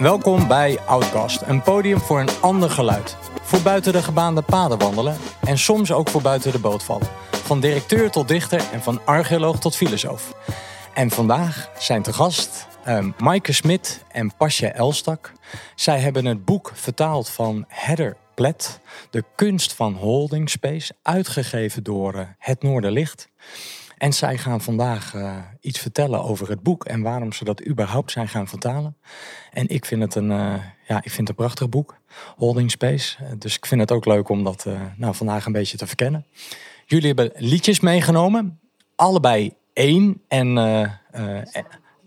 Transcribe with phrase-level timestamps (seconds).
[0.00, 3.16] Welkom bij Outcast, een podium voor een ander geluid.
[3.42, 7.08] Voor buiten de gebaande paden wandelen en soms ook voor buiten de boot vallen.
[7.30, 10.34] Van directeur tot dichter en van archeoloog tot filosoof.
[10.94, 15.32] En vandaag zijn te gast um, Maaike Smit en Pasja Elstak.
[15.74, 18.80] Zij hebben het boek vertaald van Heather Plet,
[19.10, 23.28] De kunst van holding space, uitgegeven door uh, Het Noorderlicht.
[24.00, 28.10] En zij gaan vandaag uh, iets vertellen over het boek en waarom ze dat überhaupt
[28.10, 28.96] zijn gaan vertalen.
[29.50, 30.54] En ik vind het een, uh,
[30.88, 31.96] ja, ik vind het een prachtig boek,
[32.36, 33.16] Holding Space.
[33.38, 36.26] dus ik vind het ook leuk om dat nou, vandaag een beetje te verkennen.
[36.86, 38.60] Jullie hebben liedjes meegenomen,
[38.94, 40.58] allebei één en,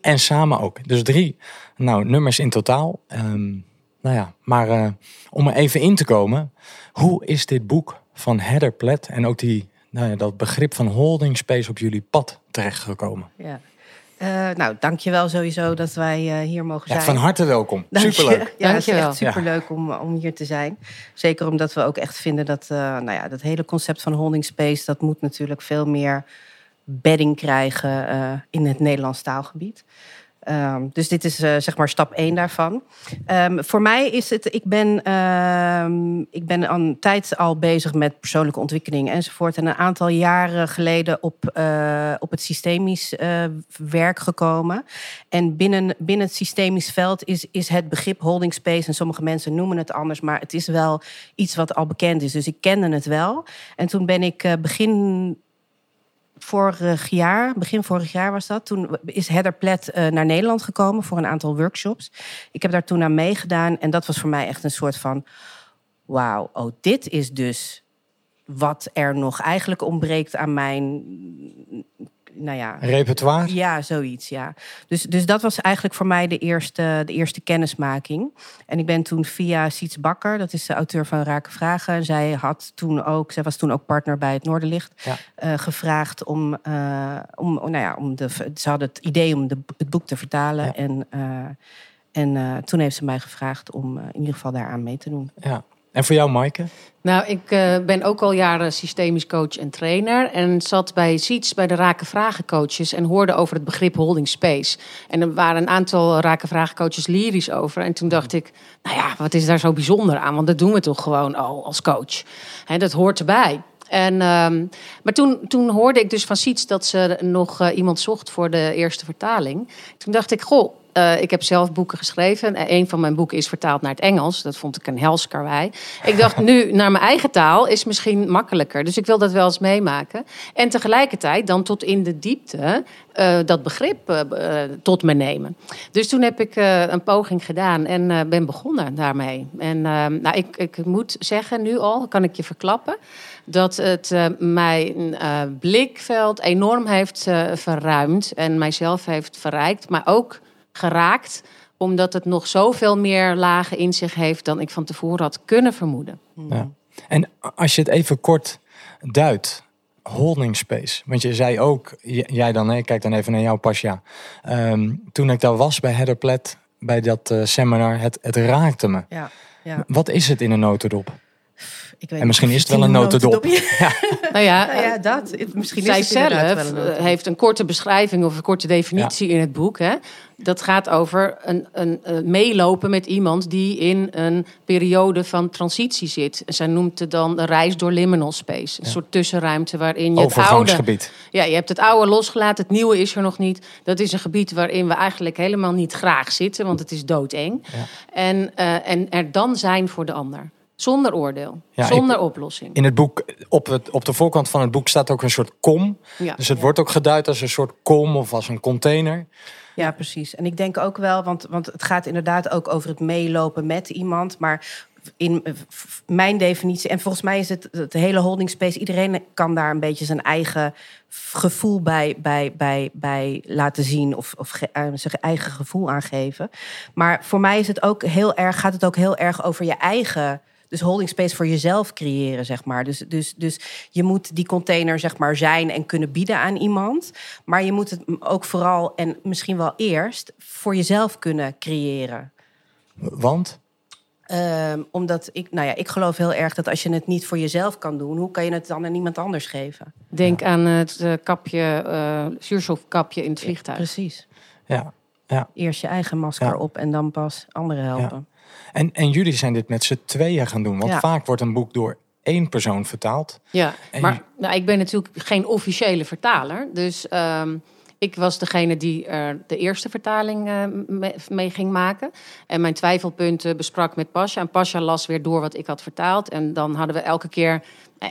[0.01, 0.87] en samen ook.
[0.87, 1.37] Dus drie
[1.75, 2.99] nou, nummers in totaal.
[3.07, 3.65] Um,
[4.01, 4.95] nou ja, maar
[5.29, 6.53] om er even in te komen,
[6.91, 10.87] hoe is dit boek van Heather Platt en ook die nou ja, dat begrip van
[10.87, 13.27] holding space op jullie pad terechtgekomen?
[13.35, 13.59] Ja.
[14.17, 16.99] Uh, nou, dankjewel sowieso dat wij uh, hier mogen zijn.
[16.99, 17.85] Ja, van harte welkom.
[17.91, 18.55] Superleuk.
[18.57, 20.77] Ja, het is echt superleuk om, om hier te zijn.
[21.13, 24.45] Zeker omdat we ook echt vinden dat uh, nou ja, dat hele concept van holding
[24.45, 24.85] space...
[24.85, 26.25] dat moet natuurlijk veel meer
[26.83, 29.83] bedding krijgen in het Nederlands taalgebied.
[30.49, 32.83] Um, dus dit is uh, zeg maar stap 1 daarvan.
[33.27, 38.19] Um, voor mij is het, ik ben, uh, ik ben een tijd al bezig met
[38.19, 39.57] persoonlijke ontwikkeling enzovoort.
[39.57, 43.43] En een aantal jaren geleden op, uh, op het systemisch uh,
[43.77, 44.85] werk gekomen.
[45.29, 49.55] En binnen, binnen het systemisch veld is, is het begrip holding space, en sommige mensen
[49.55, 51.01] noemen het anders, maar het is wel
[51.35, 52.31] iets wat al bekend is.
[52.31, 53.45] Dus ik kende het wel.
[53.75, 55.37] En toen ben ik begin
[56.43, 58.65] vorig jaar, begin vorig jaar was dat.
[58.65, 62.11] Toen is Heather Plet uh, naar Nederland gekomen voor een aantal workshops.
[62.51, 65.25] Ik heb daar toen aan meegedaan en dat was voor mij echt een soort van:
[66.05, 67.83] wauw, oh, dit is dus
[68.45, 71.03] wat er nog eigenlijk ontbreekt aan mijn
[72.35, 72.77] nou ja.
[72.79, 73.53] Repertoire?
[73.53, 74.53] Ja, zoiets, ja.
[74.87, 78.37] Dus, dus dat was eigenlijk voor mij de eerste, de eerste kennismaking.
[78.65, 82.05] En ik ben toen via Siets Bakker, dat is de auteur van Raken Vragen.
[82.05, 85.03] Zij, had toen ook, zij was toen ook partner bij het Noorderlicht.
[85.03, 85.17] Ja.
[85.43, 89.57] Uh, gevraagd om, uh, om, nou ja, om de, ze hadden het idee om de,
[89.77, 90.65] het boek te vertalen.
[90.65, 90.75] Ja.
[90.75, 91.45] En, uh,
[92.11, 95.31] en toen heeft ze mij gevraagd om in ieder geval daaraan mee te doen.
[95.35, 95.63] Ja.
[95.93, 96.65] En voor jou, Maaike?
[97.01, 100.31] Nou, ik uh, ben ook al jaren systemisch coach en trainer.
[100.31, 102.93] En zat bij SIETS, bij de Raken Vragen coaches.
[102.93, 104.77] En hoorde over het begrip holding space.
[105.09, 107.81] En er waren een aantal Raken Vragen coaches lyrisch over.
[107.81, 108.51] En toen dacht ik,
[108.83, 110.35] nou ja, wat is daar zo bijzonder aan?
[110.35, 112.23] Want dat doen we toch gewoon al als coach.
[112.65, 113.61] He, dat hoort erbij.
[113.87, 114.69] En, um,
[115.03, 118.49] maar toen, toen hoorde ik dus van Siets dat ze nog uh, iemand zocht voor
[118.49, 119.69] de eerste vertaling.
[119.97, 122.55] Toen dacht ik, goh, uh, ik heb zelf boeken geschreven.
[122.55, 124.41] En een van mijn boeken is vertaald naar het Engels.
[124.41, 125.71] Dat vond ik een helskarwei.
[126.05, 128.83] Ik dacht, nu naar mijn eigen taal is misschien makkelijker.
[128.83, 130.25] Dus ik wil dat wel eens meemaken.
[130.53, 132.83] En tegelijkertijd dan tot in de diepte
[133.15, 134.19] uh, dat begrip uh,
[134.81, 135.55] tot me nemen.
[135.91, 136.55] Dus toen heb ik
[136.89, 139.47] een poging gedaan en ben begonnen daarmee.
[139.57, 142.97] En nou, ik, ik moet zeggen, nu al kan ik je verklappen
[143.45, 150.01] dat het uh, mijn uh, blikveld enorm heeft uh, verruimd en mijzelf heeft verrijkt, maar
[150.05, 150.39] ook
[150.73, 151.43] geraakt
[151.77, 155.73] omdat het nog zoveel meer lagen in zich heeft dan ik van tevoren had kunnen
[155.73, 156.19] vermoeden.
[156.49, 156.69] Ja.
[157.07, 158.59] En als je het even kort
[159.01, 159.63] duidt,
[160.03, 161.03] holding space.
[161.05, 161.95] Want je zei ook,
[162.25, 164.01] jij dan, hè, kijk dan even naar jou Pasja.
[164.49, 168.87] Um, toen ik daar was bij Heather Platt, bij dat uh, seminar, het, het raakte
[168.87, 169.03] me.
[169.09, 169.29] Ja,
[169.63, 169.83] ja.
[169.87, 171.11] Wat is het in een notendop?
[172.03, 173.45] Ik weet en misschien is het wel een notendop.
[173.79, 173.91] Ja.
[174.31, 175.35] nou ja, nou ja, dat.
[175.53, 179.33] Misschien zij is zelf een heeft een korte beschrijving of een korte definitie ja.
[179.33, 179.79] in het boek.
[179.79, 179.95] Hè?
[180.37, 186.07] Dat gaat over een, een, een, meelopen met iemand die in een periode van transitie
[186.07, 186.43] zit.
[186.45, 188.79] Zij noemt het dan een reis door liminal space.
[188.79, 188.91] Een ja.
[188.91, 190.97] soort tussenruimte waarin je het oude...
[191.31, 193.65] Ja, je hebt het oude losgelaten, het nieuwe is er nog niet.
[193.83, 197.65] Dat is een gebied waarin we eigenlijk helemaal niet graag zitten, want het is doodeng.
[197.71, 197.85] Ja.
[198.13, 200.51] En, uh, en er dan zijn voor de ander.
[200.75, 202.75] Zonder oordeel, ja, zonder ik, oplossing.
[202.75, 205.51] In het boek, op, het, op de voorkant van het boek staat ook een soort
[205.59, 205.97] kom.
[206.17, 206.63] Ja, dus het ja.
[206.63, 209.27] wordt ook geduid als een soort kom of als een container.
[209.75, 210.35] Ja, precies.
[210.35, 213.89] En ik denk ook wel, want, want het gaat inderdaad ook over het meelopen met
[213.89, 214.39] iemand.
[214.39, 214.87] Maar
[215.17, 215.43] in
[216.05, 219.79] mijn definitie, en volgens mij is het het hele holding space, iedereen kan daar een
[219.79, 220.73] beetje zijn eigen
[221.09, 226.49] gevoel bij, bij, bij, bij laten zien of, of uh, zijn eigen gevoel aangeven.
[226.93, 229.77] Maar voor mij is het ook heel erg, gaat het ook heel erg over je
[229.77, 230.41] eigen
[230.73, 232.83] dus holding space voor jezelf creëren, zeg maar.
[232.83, 233.59] Dus, dus, dus
[233.89, 237.11] je moet die container, zeg maar, zijn en kunnen bieden aan iemand.
[237.45, 242.31] Maar je moet het ook vooral en misschien wel eerst voor jezelf kunnen creëren.
[242.95, 243.59] Want?
[244.31, 247.37] Um, omdat ik, nou ja, ik geloof heel erg dat als je het niet voor
[247.37, 249.93] jezelf kan doen, hoe kan je het dan aan iemand anders geven?
[250.09, 250.45] Denk ja.
[250.45, 253.77] aan het uh, kapje, uh, zuurstofkapje in het vliegtuig.
[253.77, 254.27] Ja, precies.
[254.65, 254.93] Ja,
[255.27, 255.49] Ja.
[255.53, 258.27] Eerst je eigen masker op en dan pas anderen helpen.
[258.73, 260.79] En, en jullie zijn dit met z'n tweeën gaan doen.
[260.79, 263.39] Want vaak wordt een boek door één persoon vertaald.
[263.51, 266.67] Ja, maar nou, ik ben natuurlijk geen officiële vertaler.
[266.73, 267.57] Dus ehm,
[267.97, 270.63] ik was degene die er de eerste vertaling uh,
[271.29, 272.11] mee, ging maken.
[272.47, 274.41] En mijn twijfelpunten besprak met Pasha.
[274.41, 276.29] En Pasha las weer door wat ik had vertaald.
[276.29, 277.61] En dan hadden we elke keer uh,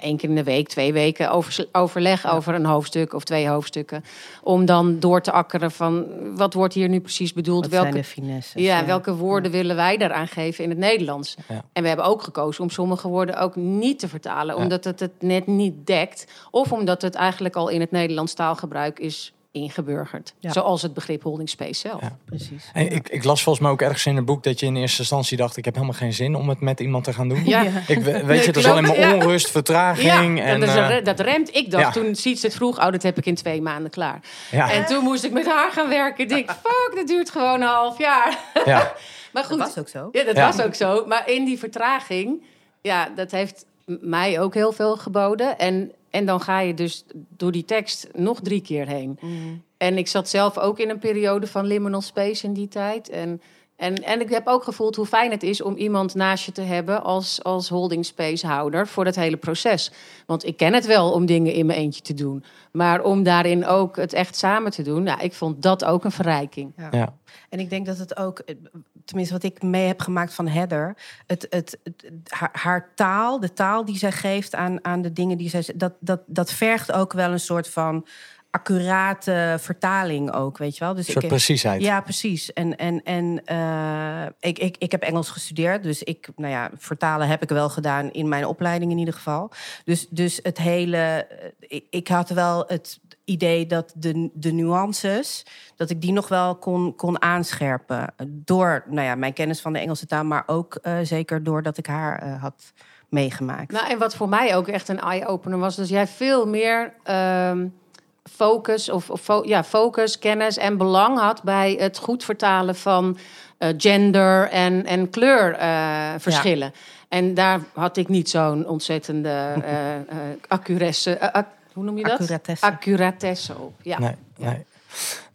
[0.00, 4.04] één keer in de week, twee weken over, overleg over een hoofdstuk of twee hoofdstukken.
[4.42, 6.06] Om dan door te akkeren van
[6.36, 7.68] wat wordt hier nu precies bedoeld?
[7.68, 11.36] Wat welke, finesses, ja, welke woorden willen wij daaraan geven in het Nederlands?
[11.72, 14.56] En we hebben ook gekozen om sommige woorden ook niet te vertalen.
[14.56, 16.26] Omdat het het net niet dekt.
[16.50, 20.34] Of omdat het eigenlijk al in het Nederlands taalgebruik is ingeburgerd.
[20.40, 22.00] Zoals het begrip holding space zelf.
[22.00, 22.16] Ja.
[22.24, 22.70] Precies.
[22.72, 24.98] En ik, ik, las volgens mij ook ergens in het boek dat je in eerste
[24.98, 27.44] instantie dacht: ik heb helemaal geen zin om het met iemand te gaan doen.
[27.44, 27.62] Ja.
[27.86, 30.38] Ik, weet je, dat is alleen maar onrust, vertraging.
[30.38, 31.54] Ja, en, dat, dat remt.
[31.54, 34.20] Ik dacht toen Siets het vroeg: oh, dat heb ik in twee maanden klaar.
[34.50, 36.24] En toen moest ik met haar gaan werken.
[36.24, 38.38] Ik denk, fuck, dat duurt gewoon een half jaar.
[38.64, 38.94] Ja.
[39.32, 39.58] maar goed.
[39.58, 40.08] Dat was ook zo.
[40.12, 41.06] Ja, dat was ook zo.
[41.06, 42.42] Maar in die vertraging,
[42.80, 43.66] ja, dat heeft
[44.00, 45.58] mij ook heel veel geboden.
[45.58, 47.04] En en dan ga je dus
[47.36, 49.18] door die tekst nog drie keer heen.
[49.20, 49.62] Mm.
[49.76, 53.08] En ik zat zelf ook in een periode van liminal space in die tijd.
[53.08, 53.40] En,
[53.76, 56.62] en, en ik heb ook gevoeld hoe fijn het is om iemand naast je te
[56.62, 59.92] hebben als, als holding space houder voor dat hele proces.
[60.26, 62.44] Want ik ken het wel om dingen in mijn eentje te doen.
[62.72, 66.12] Maar om daarin ook het echt samen te doen, nou, ik vond dat ook een
[66.12, 66.72] verrijking.
[66.76, 66.88] Ja.
[66.90, 67.14] ja.
[67.48, 68.42] En ik denk dat het ook,
[69.04, 70.96] tenminste wat ik mee heb gemaakt van Heather,
[71.26, 71.78] het, het,
[72.28, 75.92] haar, haar, taal, de taal die zij geeft aan, aan de dingen die zij, dat,
[76.00, 78.06] dat, dat vergt ook wel een soort van
[78.52, 80.94] accurate vertaling ook, weet je wel.
[80.94, 81.82] Dus een soort ik, preciesheid.
[81.82, 82.52] Ja, precies.
[82.52, 87.28] En, en, en uh, ik, ik, ik heb Engels gestudeerd, dus ik, nou ja, vertalen
[87.28, 89.50] heb ik wel gedaan in mijn opleiding in ieder geval.
[89.84, 95.46] Dus, dus het hele, eh, ik, ik had wel het idee dat de, de nuances,
[95.76, 98.14] dat ik die nog wel kon, kon aanscherpen.
[98.26, 101.86] Door nou ja, mijn kennis van de Engelse taal, maar ook uh, zeker doordat ik
[101.86, 102.72] haar uh, had
[103.08, 103.72] meegemaakt.
[103.72, 106.94] Nou, en wat voor mij ook echt een eye-opener was, dus jij veel meer.
[107.10, 107.52] Uh,
[108.30, 113.18] focus of, of ja, focus, kennis en belang had bij het goed vertalen van
[113.58, 116.72] uh, gender en, en kleurverschillen.
[116.74, 116.80] Ja.
[117.08, 121.32] En daar had ik niet zo'n ontzettende uh, accuresse,
[121.72, 122.20] hoe noem je dat?
[122.20, 122.66] Accuratesse.
[122.66, 123.72] Accuratesse op.
[123.82, 123.98] Ja.
[123.98, 124.64] Nee, nee.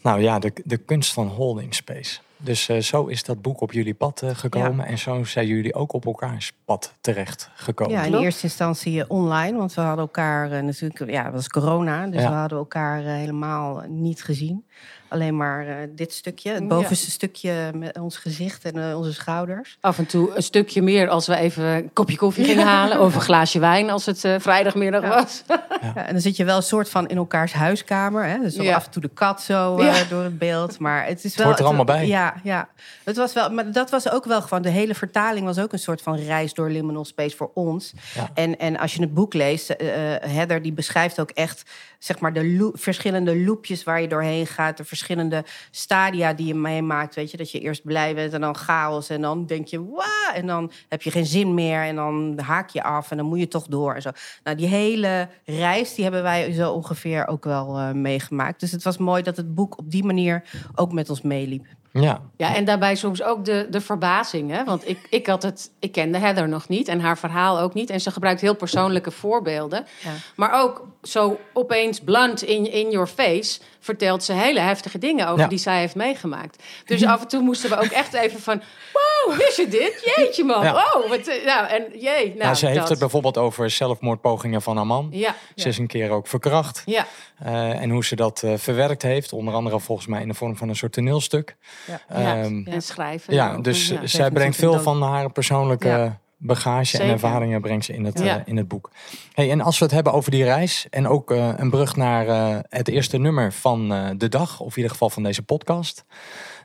[0.02, 2.20] Nou ja, de, de kunst van holding space.
[2.38, 4.86] Dus uh, zo is dat boek op jullie pad uh, gekomen.
[4.86, 7.94] En zo zijn jullie ook op elkaars pad terecht gekomen.
[7.94, 9.58] Ja, in eerste instantie online.
[9.58, 11.12] Want we hadden elkaar uh, natuurlijk...
[11.12, 12.08] Ja, het was corona.
[12.08, 14.66] Dus we hadden elkaar helemaal niet gezien.
[15.10, 19.78] Alleen maar uh, dit stukje, het bovenste stukje met ons gezicht en uh, onze schouders.
[19.82, 23.02] Af en toe een stukje meer als we even een kopje koffie gingen halen.
[23.02, 25.10] Of een glaasje wijn als het uh, vrijdagmiddag ja.
[25.10, 25.44] was.
[25.48, 25.96] Ja.
[25.96, 28.26] en dan zit je wel een soort van in elkaars huiskamer.
[28.26, 28.40] Hè?
[28.40, 29.76] Dus af en toe de kat zo
[30.10, 30.80] door het beeld.
[30.80, 31.46] Maar het is wel.
[31.46, 32.08] Hoort er allemaal bij.
[32.08, 32.70] Ja, ja.
[33.04, 34.62] Het was wel, maar dat was ook wel gewoon.
[34.62, 37.94] De hele vertaling was ook een soort van reis door liminal space voor ons.
[38.34, 39.76] En, en als je het boek leest,
[40.22, 41.64] Heather die beschrijft ook echt
[42.00, 44.78] zeg maar de verschillende loopjes waar je doorheen gaat.
[44.78, 47.16] De verschillende stadia die je meemaakt.
[47.16, 49.10] Weet je, dat je eerst blij bent en dan chaos.
[49.10, 50.34] En dan denk je, wauw.
[50.34, 51.82] En dan heb je geen zin meer.
[51.82, 53.94] En dan haak je af en dan moet je toch door.
[53.94, 54.12] En zo.
[54.44, 58.60] Nou, die hele reis, die hebben wij zo ongeveer ook wel uh, meegemaakt.
[58.60, 60.44] Dus het was mooi dat het boek op die manier
[60.76, 61.66] ook met ons meeliep.
[62.02, 62.22] Ja.
[62.38, 64.52] ja, en daarbij soms ook de, de verbazing.
[64.52, 64.64] Hè?
[64.64, 67.90] Want ik, ik, had het, ik kende Heather nog niet en haar verhaal ook niet.
[67.90, 69.86] En ze gebruikt heel persoonlijke voorbeelden.
[70.04, 70.12] Ja.
[70.36, 75.50] Maar ook zo opeens blunt in, in your face vertelt ze hele heftige dingen over
[75.50, 76.64] die zij heeft meegemaakt.
[76.86, 78.62] Dus af en toe moesten we ook echt even van...
[78.94, 80.14] Wow, wist je dit?
[80.16, 80.64] Jeetje man.
[80.64, 80.74] Ja.
[80.74, 82.36] Oh, wat, eh, nou, en jee.
[82.38, 85.08] Nou, ze heeft het bijvoorbeeld over zelfmoordpogingen van haar man.
[85.12, 85.36] Ja.
[85.56, 86.82] Ze is een keer ook verkracht.
[86.86, 87.08] Ja.
[87.46, 89.34] Uh, en hoe ze dat uh, verwerkt heeft.
[89.34, 91.56] Onder andere volgens mij in de vorm van een soort toneelstuk.
[91.86, 92.44] Ja.
[92.44, 93.34] Um, en schrijven.
[93.34, 98.22] Ja, dus zij brengt veel van haar persoonlijke bagage en ervaringen brengt ze in het,
[98.22, 98.92] uh, in het boek.
[99.34, 102.28] Hey, en als we het hebben over die reis en ook uh, een brug naar
[102.28, 106.06] uh, het eerste nummer van de dag, of in ieder geval van deze podcast.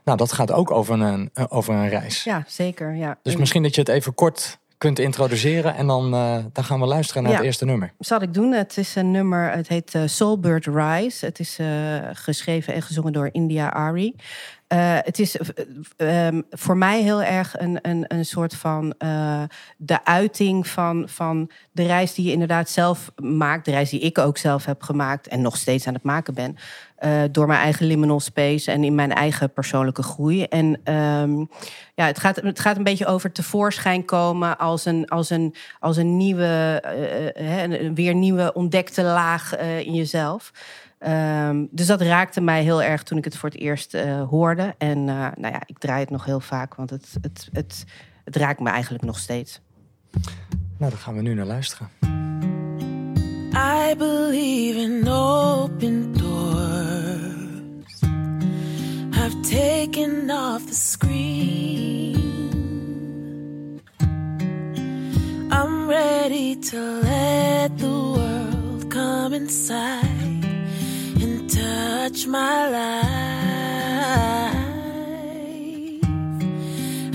[0.03, 2.23] Nou, dat gaat ook over een, over een reis.
[2.23, 2.95] Ja, zeker.
[2.95, 3.17] Ja.
[3.21, 6.11] Dus misschien dat je het even kort kunt introduceren en dan,
[6.53, 7.93] dan gaan we luisteren naar het eerste nummer.
[7.99, 8.51] Zal ik doen.
[8.51, 11.25] Het is een nummer, het heet Soulbird Rise.
[11.25, 11.59] Het is
[12.13, 14.15] geschreven en gezongen door India Ari.
[14.73, 15.37] Uh, het is
[15.97, 19.43] uh, voor mij heel erg een, een, een soort van uh,
[19.77, 23.65] de uiting van, van de reis die je inderdaad zelf maakt.
[23.65, 26.55] De reis die ik ook zelf heb gemaakt en nog steeds aan het maken ben.
[27.31, 30.43] door mijn eigen liminal space en in mijn eigen persoonlijke groei.
[30.43, 31.49] En um,
[31.95, 35.97] ja, het gaat, het gaat een beetje over tevoorschijn komen als een, als een, als
[35.97, 36.83] een nieuwe,
[37.35, 40.51] een weer nieuwe ontdekte laag in jezelf.
[41.03, 44.75] Ehm, dus dat raakte mij heel erg toen ik het voor het eerst eh, hoorde.
[44.77, 47.85] En uh, nou ja, ik draai het nog heel vaak, want het, het, het,
[48.23, 49.61] het raakt me eigenlijk nog steeds.
[50.77, 51.89] Nou, dan gaan we nu naar luisteren.
[53.55, 58.01] I believe in open doors.
[59.11, 62.13] I've taken off the screen.
[65.51, 70.42] I'm ready to let the world come inside
[72.03, 73.05] touch my life.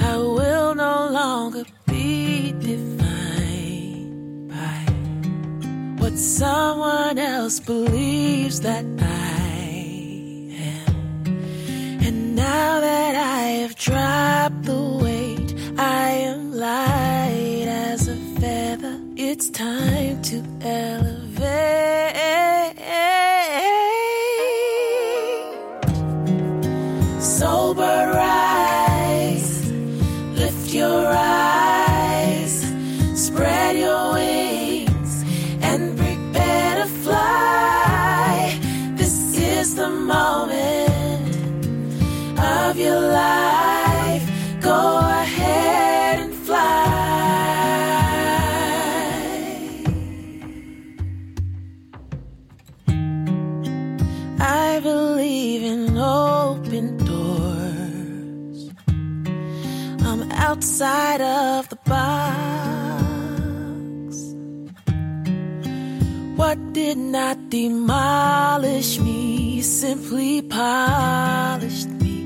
[0.00, 4.78] I will no longer be defined by
[6.00, 9.58] what someone else believes that I
[10.72, 10.94] am.
[12.06, 18.98] And now that I have dropped the weight, I am light as a feather.
[19.16, 22.47] It's time to elevate.
[60.48, 62.16] Outside of the box.
[66.36, 72.16] What did not demolish me simply polished me.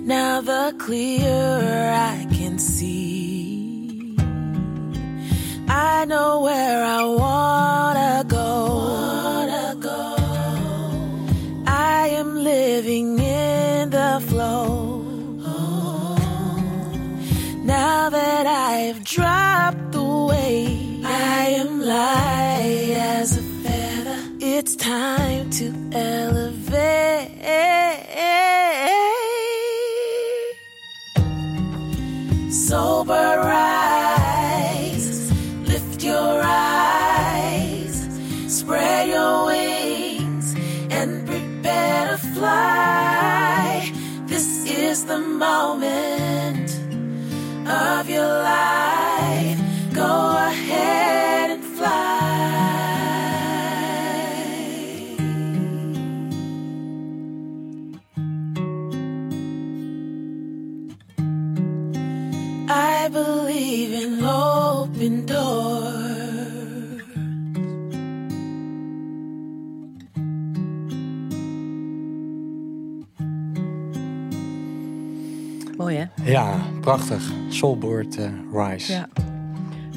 [0.00, 4.16] Now the clearer I can see.
[5.68, 7.47] I know where I wanna
[25.92, 26.68] elevate.
[32.50, 35.32] Sober rise,
[35.66, 38.08] lift your eyes,
[38.46, 40.54] spread your wings,
[40.90, 43.90] and prepare to fly.
[44.26, 45.77] This is the moment
[76.38, 77.32] Ja, prachtig.
[77.48, 78.92] Soulboard uh, Rise.
[78.92, 79.08] Ja.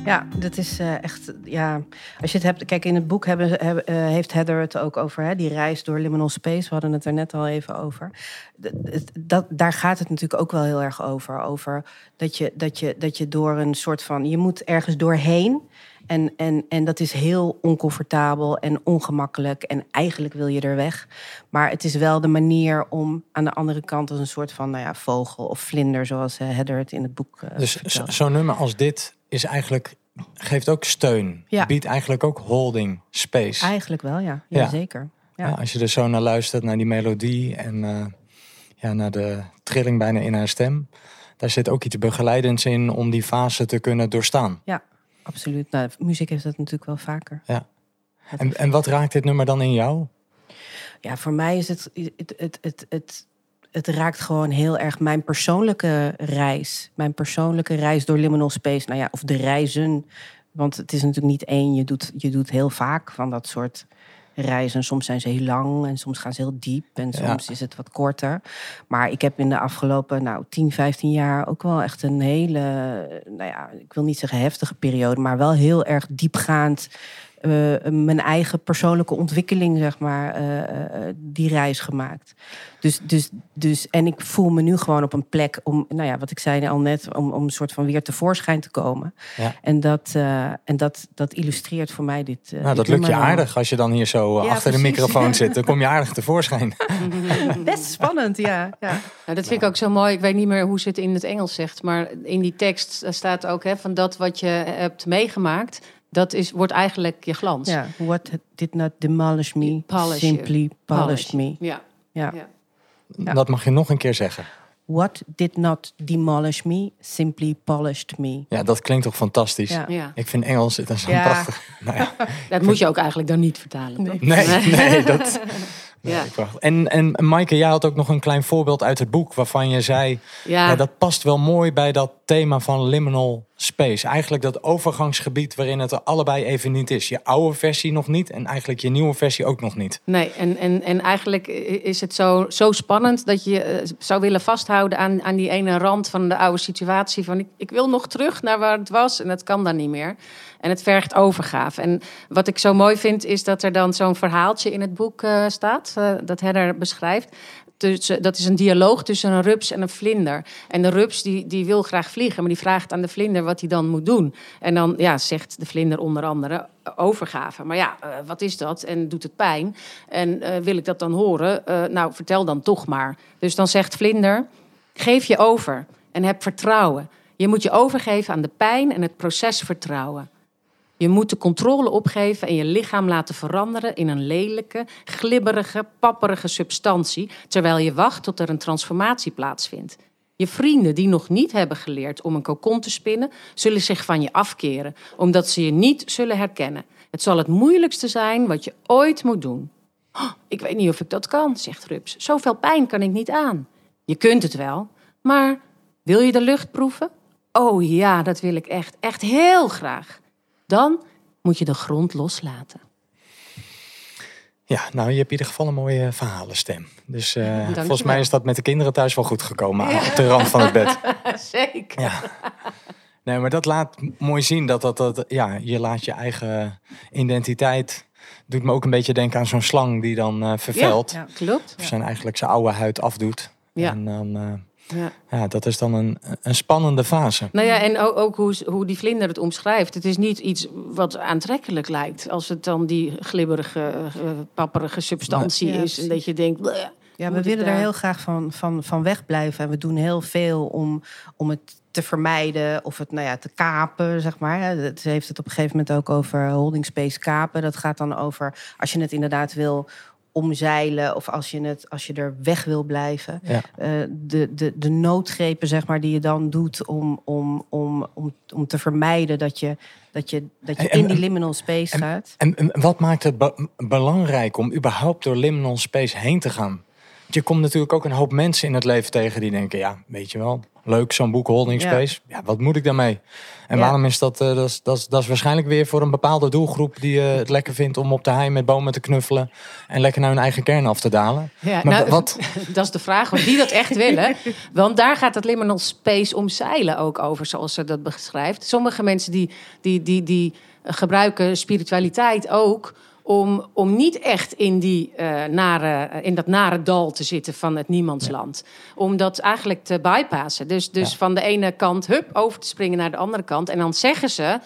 [0.06, 1.34] Ja, dat is uh, echt.
[1.44, 1.82] Ja,
[2.22, 2.66] als je het hebt.
[2.66, 5.24] Kijk, in het boek hebben, uh, heeft Heather het ook over.
[5.24, 6.64] Hè, die reis door liminal space.
[6.64, 8.10] We hadden het er net al even over.
[9.20, 11.42] Dat, daar gaat het natuurlijk ook wel heel erg over.
[11.42, 11.84] Over
[12.16, 14.26] dat je, dat, je, dat je door een soort van.
[14.26, 15.62] Je moet ergens doorheen.
[16.12, 19.64] En, en, en dat is heel oncomfortabel en ongemakkelijk.
[19.64, 21.08] En eigenlijk wil je er weg.
[21.50, 24.70] Maar het is wel de manier om aan de andere kant als een soort van
[24.70, 27.42] nou ja, vogel of vlinder, zoals uh, Heather het in het boek.
[27.44, 29.96] Uh, dus zo'n nummer als dit is eigenlijk.
[30.34, 31.46] Geeft ook steun.
[31.48, 31.66] Ja.
[31.66, 33.66] Biedt eigenlijk ook holding space.
[33.66, 34.44] Eigenlijk wel, ja.
[34.50, 34.70] ja, ja.
[34.70, 35.10] zeker.
[35.36, 35.48] Ja.
[35.48, 35.54] ja.
[35.54, 38.06] als je er zo naar luistert, naar die melodie en uh,
[38.76, 40.90] ja, naar de trilling bijna in haar stem.
[41.38, 44.62] Daar zit ook iets begeleidends in om die fase te kunnen doorstaan.
[44.66, 44.84] Ja,
[45.24, 45.72] absoluut.
[45.72, 47.42] Nou, muziek heeft dat natuurlijk wel vaker.
[47.46, 47.66] Ja.
[48.38, 50.06] En, en wat raakt dit nummer dan in jou?
[51.02, 53.28] Ja, voor mij is het, het, het, het, het,
[53.72, 56.92] het raakt gewoon heel erg mijn persoonlijke reis.
[56.96, 58.88] Mijn persoonlijke reis door liminal space.
[58.88, 60.06] Nou ja, of de reizen.
[60.52, 61.74] Want het is natuurlijk niet één.
[61.74, 63.86] Je doet, je doet heel vaak van dat soort
[64.36, 64.84] reizen.
[64.84, 66.86] Soms zijn ze heel lang en soms gaan ze heel diep.
[66.94, 67.52] En soms ja.
[67.52, 68.42] is het wat korter.
[68.88, 72.60] Maar ik heb in de afgelopen nou, 10, 15 jaar ook wel echt een hele...
[73.26, 75.22] Nou ja, ik wil niet zeggen heftige periode.
[75.22, 76.90] Maar wel heel erg diepgaand...
[77.42, 80.66] Uh, mijn eigen persoonlijke ontwikkeling, zeg maar, uh, uh,
[81.16, 82.34] die reis gemaakt.
[82.80, 86.18] Dus, dus, dus, en ik voel me nu gewoon op een plek om, nou ja,
[86.18, 89.14] wat ik zei al net, om, om een soort van weer tevoorschijn te komen.
[89.38, 89.56] Ja.
[89.62, 90.12] En, dat,
[90.64, 92.54] en dat, dat illustreert voor mij dit.
[92.62, 94.82] nou, dat lukt je aardig als je dan hier zo ja, achter precies.
[94.82, 95.54] de microfoon zit.
[95.62, 96.76] Dan kom je aardig tevoorschijn.
[97.64, 98.70] Best spannend, ja.
[98.80, 99.00] ja.
[99.26, 100.14] Nou, dat vind ik ook zo mooi.
[100.14, 103.06] Ik weet niet meer hoe ze het in het Engels zegt, maar in die tekst
[103.10, 105.80] staat ook hè, van dat wat je hebt meegemaakt
[106.14, 107.70] Dat is, wordt eigenlijk je glans.
[107.70, 111.56] Ja, what did not demolish me, Polish simply polished me.
[111.60, 111.82] Ja.
[112.12, 112.32] Ja.
[112.34, 112.48] Ja.
[113.18, 113.34] Ja.
[113.34, 114.46] Dat mag je nog een keer zeggen.
[114.86, 118.44] What did not demolish me, simply polished me.
[118.50, 119.70] Ja, dat klinkt toch fantastisch.
[119.70, 119.86] Ja.
[119.88, 120.12] Ja.
[120.16, 121.24] Ik vind Engels het is een Ja.
[121.24, 121.62] prachtig.
[121.80, 122.16] Nou ja,
[122.50, 124.04] Dat moet je ook eigenlijk dan niet vertalen.
[124.06, 124.20] toch?
[124.22, 125.40] nee, nee, dat.
[126.02, 126.24] Nee, Ja.
[126.32, 126.60] prachtig.
[126.60, 129.82] En, en Maaike, jij had ook nog een klein voorbeeld uit het boek waarvan je
[129.82, 130.68] zei, Ja.
[130.70, 134.08] ja, dat past wel mooi bij dat thema van liminal space.
[134.08, 137.10] Eigenlijk dat overgangsgebied waarin het er allebei even niet is.
[137.10, 140.02] Je oude versie nog niet en eigenlijk je nieuwe versie ook nog niet.
[140.04, 141.48] Nee, en, en, en eigenlijk
[141.84, 145.78] is het zo, zo spannend dat je eh, zou willen vasthouden aan, aan die ene
[145.78, 147.24] rand van de oude situatie.
[147.24, 149.90] Van ik, ik wil nog terug naar waar het was en het kan dan niet
[149.90, 150.16] meer.
[150.60, 151.82] En het vergt overgave.
[151.82, 155.22] En wat ik zo mooi vind is dat er dan zo'n verhaaltje in het boek
[155.22, 157.36] eh, staat, eh, dat Heather beschrijft.
[158.22, 160.46] Dat is een dialoog tussen een rups en een vlinder.
[160.68, 163.60] En de rups die, die wil graag vliegen, maar die vraagt aan de vlinder wat
[163.60, 164.34] hij dan moet doen.
[164.60, 167.64] En dan ja, zegt de vlinder onder andere eh, overgave.
[167.64, 168.84] Maar ja, eh, wat is dat?
[168.84, 169.76] En doet het pijn?
[170.10, 171.64] En eh, wil ik dat dan horen?
[171.92, 173.18] Nou, vertel dan toch maar.
[173.40, 174.46] Dus dan zegt vlinder,
[174.94, 177.10] geef je over en heb vertrouwen.
[177.36, 180.30] Je moet je overgeven aan de pijn en het proces vertrouwen.
[181.02, 186.48] Je moet de controle opgeven en je lichaam laten veranderen in een lelijke, glibberige, papperige
[186.48, 189.98] substantie, terwijl je wacht tot er een transformatie plaatsvindt.
[190.36, 194.22] Je vrienden die nog niet hebben geleerd om een kokon te spinnen, zullen zich van
[194.22, 196.86] je afkeren, omdat ze je niet zullen herkennen.
[197.12, 199.72] Het zal het moeilijkste zijn wat je ooit moet doen.
[200.12, 202.18] "Oh, ik weet niet of ik dat kan, zegt Rups.
[202.18, 203.68] Zoveel pijn kan ik niet aan.
[204.06, 204.88] Je kunt het wel,
[205.22, 205.60] maar
[206.04, 207.10] wil je de lucht proeven?
[207.52, 210.21] Oh ja, dat wil ik echt, echt heel graag.
[210.72, 211.04] Dan
[211.42, 212.82] moet je de grond loslaten.
[214.66, 216.88] Ja, nou, je hebt in ieder geval een mooie verhalenstem.
[217.06, 219.88] Dus eh, volgens mij is dat met de kinderen thuis wel goed gekomen.
[219.88, 221.00] Op de rand van het bed.
[221.52, 222.02] Zeker.
[222.02, 222.22] Ja.
[223.24, 226.80] Nee, maar dat laat mooi zien dat, dat, dat ja, je laat je eigen
[227.12, 228.06] identiteit.
[228.46, 231.12] Doet me ook een beetje denken aan zo'n slang die dan eh vervelt.
[231.12, 231.28] Ja.
[231.34, 231.76] Klopt.
[231.80, 233.52] Of zijn eigenlijk zijn oude huid afdoet.
[233.74, 233.90] Ja.
[233.90, 234.54] En dan, eh,
[234.96, 235.12] Ja.
[235.38, 237.50] ja, dat is dan een, een spannende fase.
[237.52, 239.94] Nou ja, en ook, ook hoe, hoe die vlinder het omschrijft.
[239.94, 242.30] Het is niet iets wat aantrekkelijk lijkt.
[242.30, 244.12] Als het dan die glibberige, eh,
[244.54, 246.00] papperige substantie Ja, is.
[246.00, 246.62] En dat je denkt...
[246.62, 249.64] "Bleh, Ja, we willen daar- heel graag van, van, van wegblijven.
[249.64, 251.02] En we doen heel veel om,
[251.36, 251.60] om het
[251.92, 254.60] te vermijden of het nou ja, te kapen, zeg maar.
[254.62, 257.62] Het heeft het op een gegeven moment ook over holding space kapen.
[257.62, 259.90] Dat gaat dan over als je het inderdaad wil
[260.32, 263.42] omzeilen of als je, het, als je er weg wil blijven.
[263.44, 263.62] Ja.
[263.78, 268.34] Eh, de, de, de noodgrepen zeg maar, die je dan doet om, om, om, om,
[268.54, 269.78] om te vermijden dat je,
[270.12, 272.36] dat je, dat je En- in die liminal space gaat.
[272.38, 276.82] En, en wat maakt het be- belangrijk om überhaupt door liminal space heen te gaan?
[277.34, 280.32] Je komt natuurlijk ook een hoop mensen in het leven tegen die denken, ja, weet
[280.32, 281.82] je wel, leuk zo'n boek Holding.
[281.82, 282.20] Space.
[282.28, 282.42] Ja.
[282.46, 283.20] wat moet ik daarmee?
[283.68, 283.84] En Ja.
[283.84, 286.50] waarom is dat, eh, dat, is, dat, is, dat is waarschijnlijk weer voor een bepaalde
[286.50, 289.52] doelgroep die eh, het lekker vindt om op de hei met bomen te knuffelen
[289.88, 291.52] en lekker naar hun eigen kern af te dalen.
[291.60, 292.38] Ja, Maar nou, wat-
[292.74, 294.36] Dat is de vraag of die dat echt willen.
[294.74, 298.64] Want daar gaat het liminal space omzeilen ook over, zoals ze dat beschrijft.
[298.66, 299.50] Sommige mensen die,
[299.82, 306.36] die, die, die gebruiken spiritualiteit ook om, om niet echt in, die, eh, nare, in
[306.36, 308.64] dat nare dal te zitten van het niemandsland.
[308.96, 310.68] Om dat eigenlijk te bypassen.
[310.68, 311.18] Dus, dus Ja.
[311.18, 313.70] van de ene kant hup, over te springen naar de andere kant.
[313.70, 314.60] En dan zeggen ze...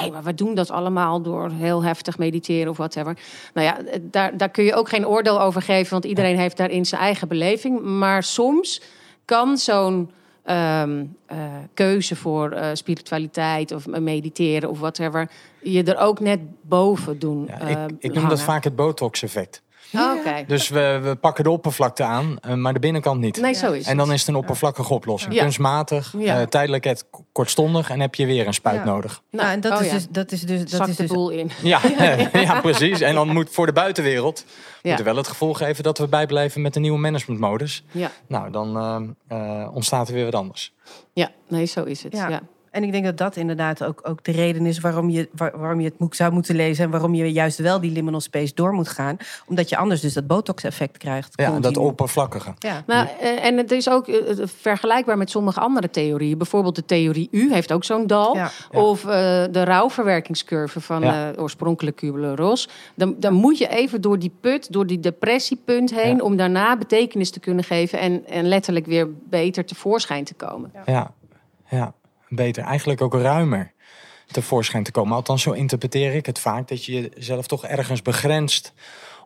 [0.00, 3.18] Nee, maar we doen dat allemaal door heel heftig mediteren of whatever.
[3.54, 6.86] Nou ja, daar, daar kun je ook geen oordeel over geven, want iedereen heeft daarin
[6.86, 7.80] zijn eigen beleving.
[7.80, 8.80] Maar soms
[9.24, 10.10] kan zo'n
[10.42, 11.38] ehm, eh,
[11.74, 15.30] keuze voor eh, spiritualiteit of mediteren of whatever
[15.62, 17.44] je er ook net boven doen.
[17.46, 19.62] Ja, eh, ik, ik noem dat vaak het botox-effect.
[19.94, 20.44] Oh, Oké.
[20.46, 23.40] Dus we, we pakken de oppervlakte aan, eh, maar de binnenkant niet.
[23.40, 24.14] Nee, zo is En dan het.
[24.14, 25.34] is het een oppervlakkige oplossing.
[25.34, 25.42] Ja.
[25.42, 26.40] Kunstmatig, Ja.
[26.40, 28.84] eh, tijdelijk het kortstondig en heb je weer een spuit Ja.
[28.84, 29.22] nodig.
[29.30, 29.92] Nou, en dat, oh is ja.
[29.92, 30.60] dus, dat is dus.
[30.60, 31.50] Dat Zakt is de dus boel in.
[31.62, 31.80] Ja,
[32.32, 33.00] ja, precies.
[33.00, 34.88] En dan moet voor de buitenwereld Ja.
[34.88, 37.84] moeten wel het gevoel geven dat we bijblijven met de nieuwe managementmodus.
[37.90, 38.76] Ja, Nou, dan
[39.28, 40.72] eh, ontstaat er weer wat anders.
[41.12, 42.12] ja, nee, zo is het.
[42.12, 42.40] Ja.
[42.72, 45.80] En ik denk dat dat inderdaad ook, ook de reden is waarom je, waar- waarom
[45.80, 46.84] je het boek zou moeten lezen.
[46.84, 49.16] En waarom je juist wel die liminal space door moet gaan.
[49.46, 51.32] Omdat je anders dus dat botox-effect krijgt.
[51.36, 52.52] Ja, dat oppervlakkige.
[52.58, 52.82] Ja.
[52.86, 56.38] Nou, eh, en het is ook eh, eh, vergelijkbaar met sommige andere theorieën.
[56.38, 58.34] Bijvoorbeeld de theorie U heeft ook zo'n dal.
[58.36, 58.50] Ja.
[58.70, 58.80] Ja.
[58.80, 59.08] Of eh,
[59.50, 61.30] de rouwverwerkingscurve van Ja.
[61.32, 62.68] eh oorspronkelijk Kubler-Ross.
[62.94, 66.16] Dan, dan moet je even door die put, door die depressiepunt heen...
[66.16, 66.22] Ja.
[66.22, 67.98] om daarna betekenis te kunnen geven...
[67.98, 70.72] En, en letterlijk weer beter tevoorschijn te komen.
[70.86, 71.10] Ja,
[71.70, 71.94] ja,
[72.34, 72.64] beter.
[72.64, 73.72] Eigenlijk ook ruimer
[74.26, 75.14] tevoorschijn te komen.
[75.16, 76.68] Althans, zo interpreteer ik het vaak.
[76.68, 78.72] Dat je jezelf toch ergens begrenst.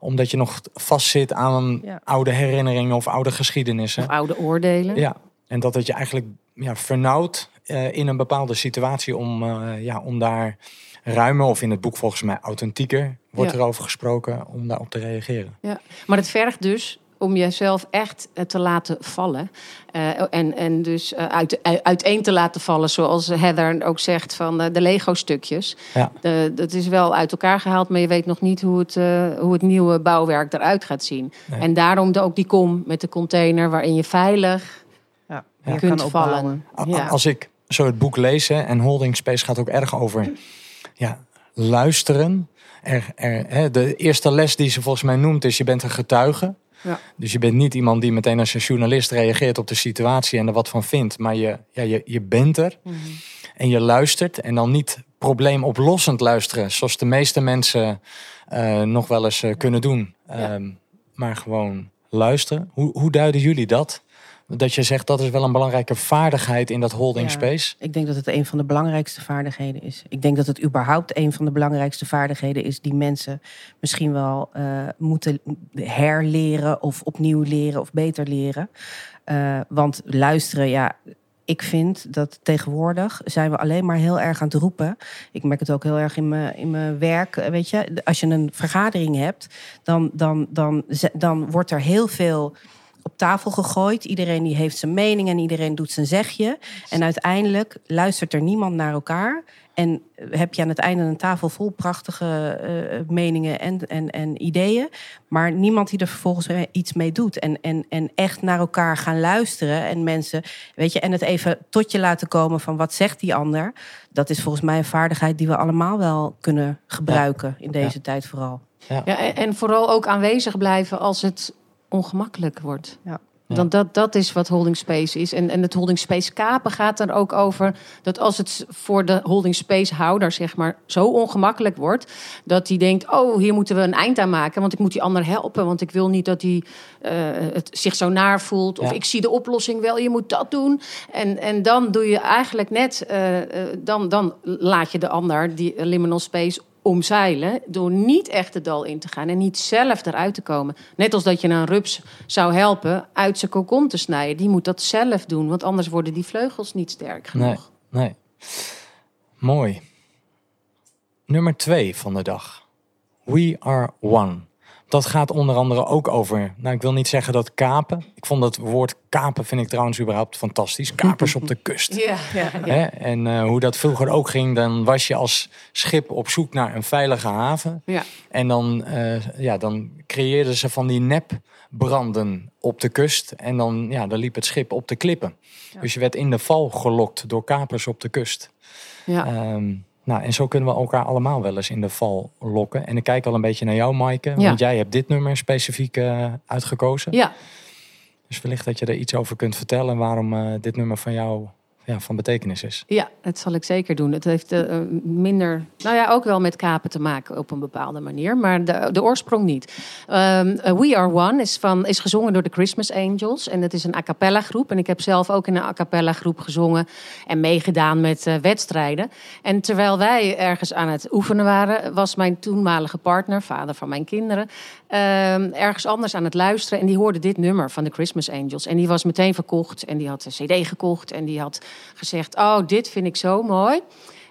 [0.00, 2.00] Omdat je nog vastzit aan Ja.
[2.04, 4.02] oude herinneringen of oude geschiedenissen.
[4.02, 4.96] Of oude oordelen.
[4.96, 5.16] Ja,
[5.46, 10.00] en dat het je eigenlijk ja, vernauwt eh, in een bepaalde situatie om, eh, ja,
[10.00, 10.56] om daar
[11.02, 13.58] ruimer of in het boek volgens mij authentieker wordt Ja.
[13.58, 15.56] erover gesproken om daarop te reageren.
[15.60, 19.50] Ja, maar het vergt dus om jezelf echt eh, te laten vallen.
[19.92, 24.34] Eh, en, en dus eh, uit, uit- uiteen te laten vallen, zoals Heather ook zegt,
[24.34, 25.76] van eh, de Lego-stukjes.
[25.94, 26.12] Ja.
[26.50, 29.52] Dat is wel uit elkaar gehaald, maar je weet nog niet hoe het, eh, hoe
[29.52, 31.32] het nieuwe bouwwerk eruit gaat zien.
[31.44, 31.60] Nee.
[31.60, 34.84] En daarom de, ook die kom met de container waarin je veilig
[35.28, 35.72] Ja, Ja.
[35.72, 36.64] je kunt kan vallen.
[36.86, 37.06] Ja.
[37.06, 40.32] Als ik zo het boek lees, hè, en Holding Space gaat ook erg over
[40.94, 41.18] ja,
[41.54, 42.48] luisteren.
[42.82, 45.90] Er, er, hè, de eerste les die ze volgens mij noemt is: je bent een
[45.90, 46.54] getuige.
[46.86, 47.00] Ja.
[47.16, 50.46] Dus je bent niet iemand die meteen als een journalist reageert op de situatie en
[50.46, 51.18] er wat van vindt.
[51.18, 52.78] Maar je, ja, je, je bent er
[53.56, 54.40] en je luistert.
[54.40, 58.00] En dan niet probleemoplossend luisteren, zoals de meeste mensen
[58.48, 60.14] eh, nog wel eens eh, kunnen doen.
[60.26, 60.70] Ehm,
[61.14, 62.70] maar gewoon luisteren.
[62.72, 64.02] Hoe, hoe duiden jullie dat?
[64.48, 67.32] Dat je zegt dat is wel een belangrijke vaardigheid in dat holding Ja.
[67.32, 67.74] space.
[67.78, 70.02] Ik denk dat het een van de belangrijkste vaardigheden is.
[70.08, 73.40] Ik denk dat het überhaupt een van de belangrijkste vaardigheden is die mensen
[73.80, 74.62] misschien wel eh,
[74.98, 75.40] moeten
[75.74, 78.68] herleren of opnieuw leren of beter leren.
[79.24, 80.96] Eh, want luisteren, ja,
[81.44, 84.96] ik vind dat tegenwoordig zijn we alleen maar heel erg aan het roepen.
[85.32, 87.36] Ik merk het ook heel erg in mijn, in mijn werk.
[87.36, 89.46] eh, Weet je, als je een vergadering hebt,
[89.82, 92.56] dan, dan, dan, dan wordt er heel veel
[93.06, 94.04] op tafel gegooid.
[94.04, 96.58] Iedereen die heeft zijn mening en iedereen doet zijn zegje.
[96.90, 99.44] En uiteindelijk luistert er niemand naar elkaar.
[99.74, 104.42] En heb je aan het einde een tafel vol prachtige eh, meningen en, en, en
[104.42, 104.88] ideeën.
[105.28, 107.38] Maar niemand die er vervolgens weer iets mee doet.
[107.38, 109.82] En, en, en echt naar elkaar gaan luisteren.
[109.86, 110.42] En mensen,
[110.74, 113.72] weet je, en het even tot je laten komen van wat zegt die ander.
[114.10, 118.26] Dat is volgens mij een vaardigheid die we allemaal wel kunnen gebruiken in deze tijd
[118.26, 118.60] vooral.
[118.88, 121.52] Ja, en, en vooral ook aanwezig blijven als het
[121.88, 122.98] ongemakkelijk wordt.
[123.04, 123.20] Ja.
[123.46, 125.32] Want dat, dat is wat holding space is.
[125.32, 129.20] En, en het holding space kapen gaat er ook over dat als het voor de
[129.22, 132.12] holding space houder zeg maar zo ongemakkelijk wordt,
[132.44, 135.02] dat hij denkt: oh, hier moeten we een eind aan maken, want ik moet die
[135.02, 136.62] ander helpen, want ik wil niet dat hij
[137.00, 137.12] eh,
[137.52, 138.78] het zich zo naar voelt.
[138.78, 138.94] Of Ja.
[138.94, 140.80] ik zie de oplossing wel, je moet dat doen.
[141.12, 145.54] En, en dan doe je eigenlijk net, eh, eh, dan, dan laat je de ander
[145.54, 150.06] die liminal space omzeilen door niet echt het dal in te gaan en niet zelf
[150.06, 150.76] eruit te komen.
[150.96, 154.36] Net als dat je een rups zou helpen uit zijn kokon te snijden.
[154.36, 157.70] Die moet dat zelf doen, want anders worden die vleugels niet sterk genoeg.
[157.90, 158.14] Nee.
[159.38, 159.80] Mooi.
[161.24, 162.66] Nummer twee van de dag.
[163.24, 164.40] We are one.
[164.88, 168.04] Dat gaat onder andere ook over, nou ik wil niet zeggen dat kapen.
[168.14, 170.94] Ik vond dat woord kapen vind ik trouwens überhaupt fantastisch.
[170.94, 171.94] Kapers op de kust.
[171.94, 172.84] Ja, ja, Hè?
[172.84, 176.74] En eh, hoe dat vroeger ook ging, dan was je als schip op zoek naar
[176.74, 177.82] een veilige haven.
[177.84, 178.02] ja.
[178.30, 183.30] En dan, eh, ja, dan creëerden ze van die nepbranden op de kust.
[183.30, 185.34] En dan, ja, dan liep het schip op de klippen.
[185.80, 188.50] Dus je werd in de val gelokt door kapers op de kust.
[189.04, 189.26] ja.
[189.26, 189.74] Ehm,
[190.06, 192.86] nou, en zo kunnen we elkaar allemaal wel eens in de val lokken.
[192.86, 194.34] En ik kijk al een beetje naar jou, Maaike.
[194.36, 194.46] Ja.
[194.46, 197.12] Want jij hebt dit nummer specifiek eh, uitgekozen.
[197.12, 197.32] ja.
[198.28, 201.46] Dus wellicht dat je er iets over kunt vertellen waarom eh, dit nummer van jou
[201.86, 202.84] ja, van betekenis is.
[202.86, 204.12] Ja, dat zal ik zeker doen.
[204.12, 208.00] Het heeft eh, minder, nou ja, ook wel met kapen te maken op een bepaalde
[208.00, 209.72] manier, maar de, de oorsprong niet.
[210.06, 213.74] Ehm, eh, We Are One is, van, is gezongen door de Christmas Angels en het
[213.74, 214.70] is een a cappella groep.
[214.70, 216.86] En ik heb zelf ook in een a cappella groep gezongen
[217.26, 219.10] en meegedaan met eh, wedstrijden.
[219.42, 224.04] En terwijl wij ergens aan het oefenen waren, was mijn toenmalige partner, vader van mijn
[224.04, 224.48] kinderen,
[224.88, 226.80] ehm, ergens anders aan het luisteren.
[226.80, 228.66] En die hoorde dit nummer van de Christmas Angels.
[228.66, 231.60] En die was meteen verkocht en die had een CD gekocht en die had
[231.94, 233.80] gezegd: Oh, dit vind ik zo mooi.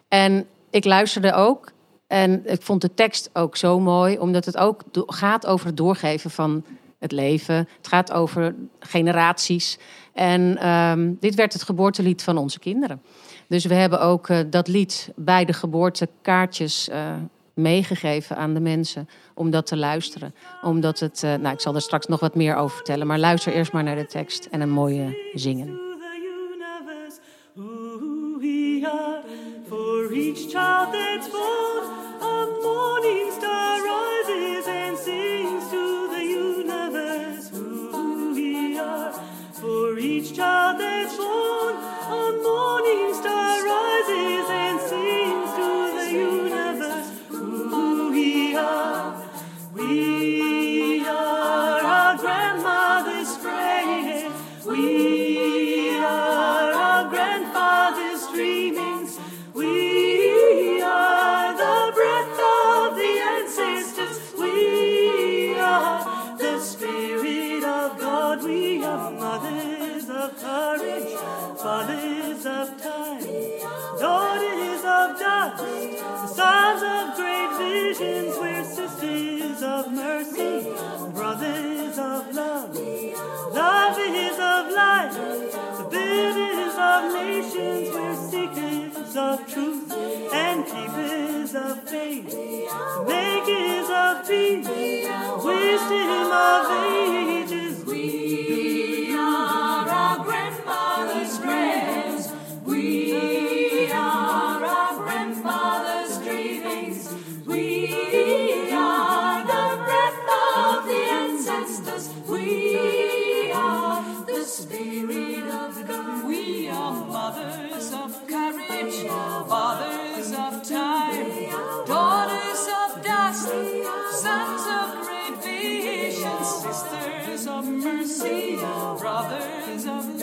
[0.07, 1.73] En ik luisterde ook.
[2.07, 6.31] En ik vond de tekst ook zo mooi, omdat het ook gaat over het doorgeven
[6.31, 6.63] van
[6.99, 7.55] het leven.
[7.55, 9.77] Het gaat over generaties.
[10.13, 13.01] En ehm, dit werd het geboortelied van onze kinderen.
[13.47, 17.13] Dus we hebben ook eh, dat lied bij de geboortekaartjes eh,
[17.55, 20.35] meegegeven aan de mensen om dat te luisteren.
[20.61, 23.53] Omdat het, eh, nou, ik zal er straks nog wat meer over vertellen, maar luister
[23.53, 25.83] eerst maar naar de tekst en een mooie zingen.
[32.21, 39.13] a morning star rises and sings to the universe who we are.
[39.99, 41.75] Each child that's born,
[77.97, 80.63] visions, we're sisters of mercy,
[81.13, 82.75] brothers of love.
[83.53, 85.13] Love is of life,
[85.77, 89.91] the builders of nations, we're seekers of truth
[90.33, 92.65] and keepers of faith.
[129.87, 130.14] Of